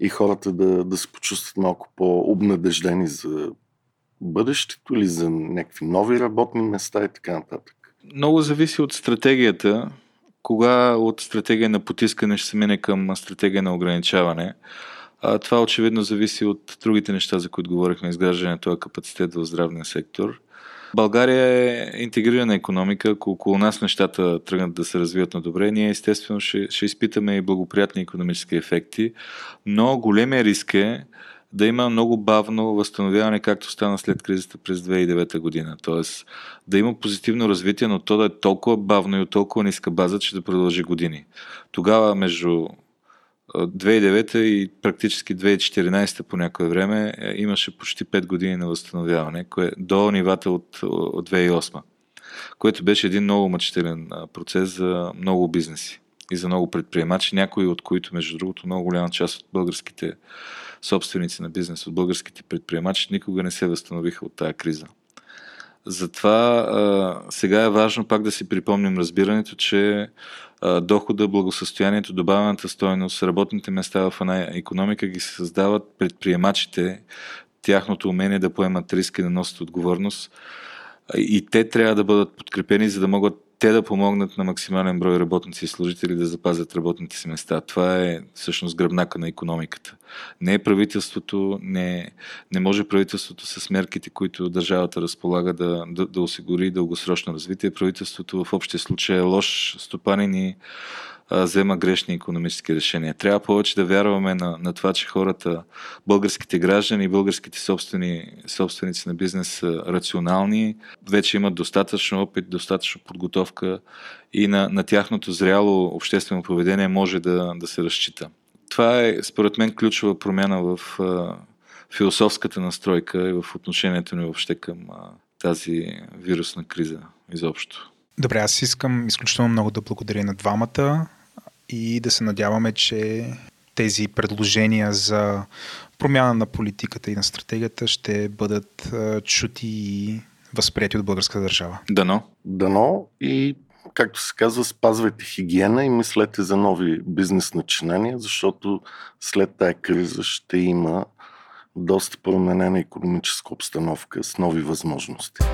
и 0.00 0.08
хората 0.08 0.52
да, 0.52 0.84
да 0.84 0.96
се 0.96 1.08
почувстват 1.08 1.56
малко 1.56 1.92
по-обнадеждени 1.96 3.06
за 3.06 3.50
бъдещето 4.20 4.94
или 4.94 5.06
за 5.06 5.30
някакви 5.30 5.86
нови 5.86 6.20
работни 6.20 6.62
места 6.62 7.04
и 7.04 7.08
така 7.08 7.32
нататък? 7.32 7.76
Много 8.14 8.40
зависи 8.40 8.82
от 8.82 8.92
стратегията. 8.92 9.90
Кога 10.42 10.94
от 10.94 11.20
стратегия 11.20 11.68
на 11.68 11.80
потискане 11.80 12.36
ще 12.36 12.48
се 12.48 12.56
мине 12.56 12.76
към 12.76 13.16
стратегия 13.16 13.62
на 13.62 13.74
ограничаване. 13.74 14.54
А, 15.20 15.38
това 15.38 15.62
очевидно 15.62 16.02
зависи 16.02 16.44
от 16.44 16.78
другите 16.82 17.12
неща, 17.12 17.38
за 17.38 17.48
които 17.48 17.70
говорихме, 17.70 18.08
изграждане 18.08 18.58
на 18.66 18.78
капацитет 18.78 19.34
в 19.34 19.44
здравния 19.44 19.84
сектор. 19.84 20.40
България 20.94 21.46
е 21.46 22.02
интегрирана 22.02 22.54
економика. 22.54 23.10
Ако 23.10 23.30
около 23.30 23.58
нас 23.58 23.82
нещата 23.82 24.44
тръгнат 24.44 24.74
да 24.74 24.84
се 24.84 24.98
развият 24.98 25.34
на 25.34 25.40
добре, 25.40 25.70
ние 25.70 25.88
естествено 25.88 26.40
ще, 26.40 26.66
ще 26.70 26.84
изпитаме 26.84 27.36
и 27.36 27.40
благоприятни 27.40 28.02
економически 28.02 28.56
ефекти, 28.56 29.12
но 29.66 29.98
големия 29.98 30.44
риск 30.44 30.74
е 30.74 31.04
да 31.52 31.66
има 31.66 31.90
много 31.90 32.16
бавно 32.16 32.74
възстановяване, 32.74 33.40
както 33.40 33.70
стана 33.70 33.98
след 33.98 34.22
кризата 34.22 34.58
през 34.58 34.78
2009 34.80 35.38
година. 35.38 35.76
Тоест 35.82 36.26
да 36.68 36.78
има 36.78 36.94
позитивно 37.00 37.48
развитие, 37.48 37.88
но 37.88 37.98
то 37.98 38.16
да 38.16 38.24
е 38.24 38.40
толкова 38.40 38.76
бавно 38.76 39.16
и 39.16 39.20
от 39.20 39.30
толкова 39.30 39.64
ниска 39.64 39.90
база, 39.90 40.18
че 40.18 40.34
да 40.34 40.42
продължи 40.42 40.82
години. 40.82 41.24
Тогава 41.72 42.14
между 42.14 42.66
2009 43.54 44.36
и 44.36 44.70
практически 44.82 45.36
2014 45.36 46.22
по 46.22 46.36
някое 46.36 46.68
време 46.68 47.14
е, 47.18 47.34
имаше 47.36 47.78
почти 47.78 48.04
5 48.04 48.26
години 48.26 48.56
на 48.56 48.66
възстановяване, 48.66 49.44
кое, 49.44 49.70
до 49.78 50.10
нивата 50.10 50.50
от, 50.50 50.78
от 50.82 51.30
2008, 51.30 51.82
което 52.58 52.84
беше 52.84 53.06
един 53.06 53.22
много 53.22 53.48
мъчителен 53.48 54.08
процес 54.32 54.76
за 54.76 55.12
много 55.16 55.48
бизнеси 55.48 56.00
и 56.30 56.36
за 56.36 56.48
много 56.48 56.70
предприемачи, 56.70 57.34
някои 57.34 57.66
от 57.66 57.82
които, 57.82 58.14
между 58.14 58.38
другото, 58.38 58.66
много 58.66 58.84
голяма 58.84 59.10
част 59.10 59.36
от 59.36 59.46
българските 59.52 60.12
собственици 60.82 61.42
на 61.42 61.50
бизнес, 61.50 61.86
от 61.86 61.94
българските 61.94 62.42
предприемачи 62.42 63.08
никога 63.10 63.42
не 63.42 63.50
се 63.50 63.66
възстановиха 63.66 64.26
от 64.26 64.36
тази 64.36 64.54
криза. 64.54 64.86
Затова 65.86 66.66
а, 66.68 67.20
сега 67.30 67.62
е 67.62 67.70
важно 67.70 68.04
пак 68.04 68.22
да 68.22 68.30
си 68.30 68.48
припомним 68.48 68.98
разбирането, 68.98 69.56
че 69.56 70.08
дохода, 70.82 71.28
благосъстоянието, 71.28 72.12
добавената 72.12 72.68
стоеност, 72.68 73.22
работните 73.22 73.70
места 73.70 74.10
в 74.10 74.20
една 74.20 74.40
економика 74.42 75.06
ги 75.06 75.20
се 75.20 75.34
създават 75.34 75.82
предприемачите, 75.98 77.02
тяхното 77.62 78.08
умение 78.08 78.38
да 78.38 78.50
поемат 78.50 78.92
риски, 78.92 79.22
да 79.22 79.30
носят 79.30 79.60
отговорност. 79.60 80.30
И 81.16 81.46
те 81.50 81.68
трябва 81.68 81.94
да 81.94 82.04
бъдат 82.04 82.36
подкрепени, 82.36 82.88
за 82.88 83.00
да 83.00 83.08
могат 83.08 83.45
те 83.58 83.72
да 83.72 83.82
помогнат 83.82 84.38
на 84.38 84.44
максимален 84.44 84.98
брой 84.98 85.20
работници 85.20 85.64
и 85.64 85.68
служители 85.68 86.14
да 86.14 86.26
запазят 86.26 86.76
работните 86.76 87.16
си 87.16 87.28
места. 87.28 87.60
Това 87.60 87.98
е 87.98 88.20
всъщност 88.34 88.76
гръбнака 88.76 89.18
на 89.18 89.28
економиката. 89.28 89.96
Не 90.40 90.54
е 90.54 90.58
правителството, 90.58 91.58
не, 91.62 92.10
не 92.52 92.60
може 92.60 92.84
правителството 92.84 93.46
с 93.46 93.70
мерките, 93.70 94.10
които 94.10 94.48
държавата 94.48 95.00
разполага 95.00 95.52
да, 95.52 95.84
да, 95.88 96.06
да 96.06 96.20
осигури 96.20 96.70
дългосрочно 96.70 97.34
развитие. 97.34 97.70
Правителството 97.70 98.44
в 98.44 98.52
общия 98.52 98.80
случай 98.80 99.16
е 99.16 99.20
лош 99.20 99.76
стопанин 99.78 100.34
и 100.34 100.56
а, 101.30 101.42
взема 101.42 101.76
грешни 101.76 102.14
економически 102.14 102.74
решения. 102.74 103.14
Трябва 103.14 103.40
повече 103.40 103.74
да 103.74 103.84
вярваме 103.84 104.34
на, 104.34 104.58
на 104.60 104.72
това, 104.72 104.92
че 104.92 105.06
хората, 105.06 105.62
българските 106.06 106.58
граждани 106.58 107.04
и 107.04 107.08
българските 107.08 107.60
собствени, 107.60 108.32
собственици 108.46 109.08
на 109.08 109.14
бизнес 109.14 109.48
са 109.48 109.82
рационални, 109.86 110.76
вече 111.10 111.36
имат 111.36 111.54
достатъчно 111.54 112.22
опит, 112.22 112.50
достатъчно 112.50 113.00
подготовка 113.04 113.80
и 114.32 114.46
на, 114.46 114.68
на 114.68 114.82
тяхното 114.82 115.32
зряло 115.32 115.86
обществено 115.86 116.42
поведение 116.42 116.88
може 116.88 117.20
да, 117.20 117.52
да 117.56 117.66
се 117.66 117.82
разчита. 117.82 118.30
Това 118.70 119.02
е, 119.02 119.22
според 119.22 119.58
мен, 119.58 119.74
ключова 119.74 120.18
промяна 120.18 120.62
в 120.62 121.00
а, 121.00 121.36
философската 121.96 122.60
настройка 122.60 123.28
и 123.28 123.32
в 123.32 123.44
отношението 123.54 124.16
ни 124.16 124.24
въобще 124.24 124.54
към 124.54 124.78
а, 124.90 125.10
тази 125.38 125.86
вирусна 126.18 126.64
криза 126.64 126.98
изобщо. 127.32 127.90
Добре, 128.18 128.38
аз 128.38 128.62
искам 128.62 129.08
изключително 129.08 129.48
много 129.48 129.70
да 129.70 129.80
благодаря 129.80 130.24
на 130.24 130.34
двамата 130.34 131.08
и 131.68 132.00
да 132.00 132.10
се 132.10 132.24
надяваме, 132.24 132.72
че 132.72 133.30
тези 133.74 134.08
предложения 134.08 134.92
за 134.92 135.44
промяна 135.98 136.34
на 136.34 136.46
политиката 136.46 137.10
и 137.10 137.16
на 137.16 137.22
стратегията 137.22 137.86
ще 137.86 138.28
бъдат 138.28 138.92
чути 139.24 139.68
и 139.68 140.20
възприяти 140.54 140.98
от 140.98 141.04
българска 141.04 141.40
държава. 141.40 141.78
Дано. 141.90 142.22
Дано 142.44 143.06
и 143.20 143.56
както 143.94 144.20
се 144.20 144.32
казва, 144.36 144.64
спазвайте 144.64 145.24
хигиена 145.24 145.84
и 145.84 145.90
мислете 145.90 146.42
за 146.42 146.56
нови 146.56 147.00
бизнес 147.06 147.54
начинания, 147.54 148.18
защото 148.18 148.80
след 149.20 149.50
тая 149.58 149.74
криза 149.74 150.22
ще 150.22 150.58
има 150.58 151.04
доста 151.76 152.18
променена 152.18 152.78
економическа 152.78 153.54
обстановка 153.54 154.24
с 154.24 154.38
нови 154.38 154.62
възможности. 154.62 155.44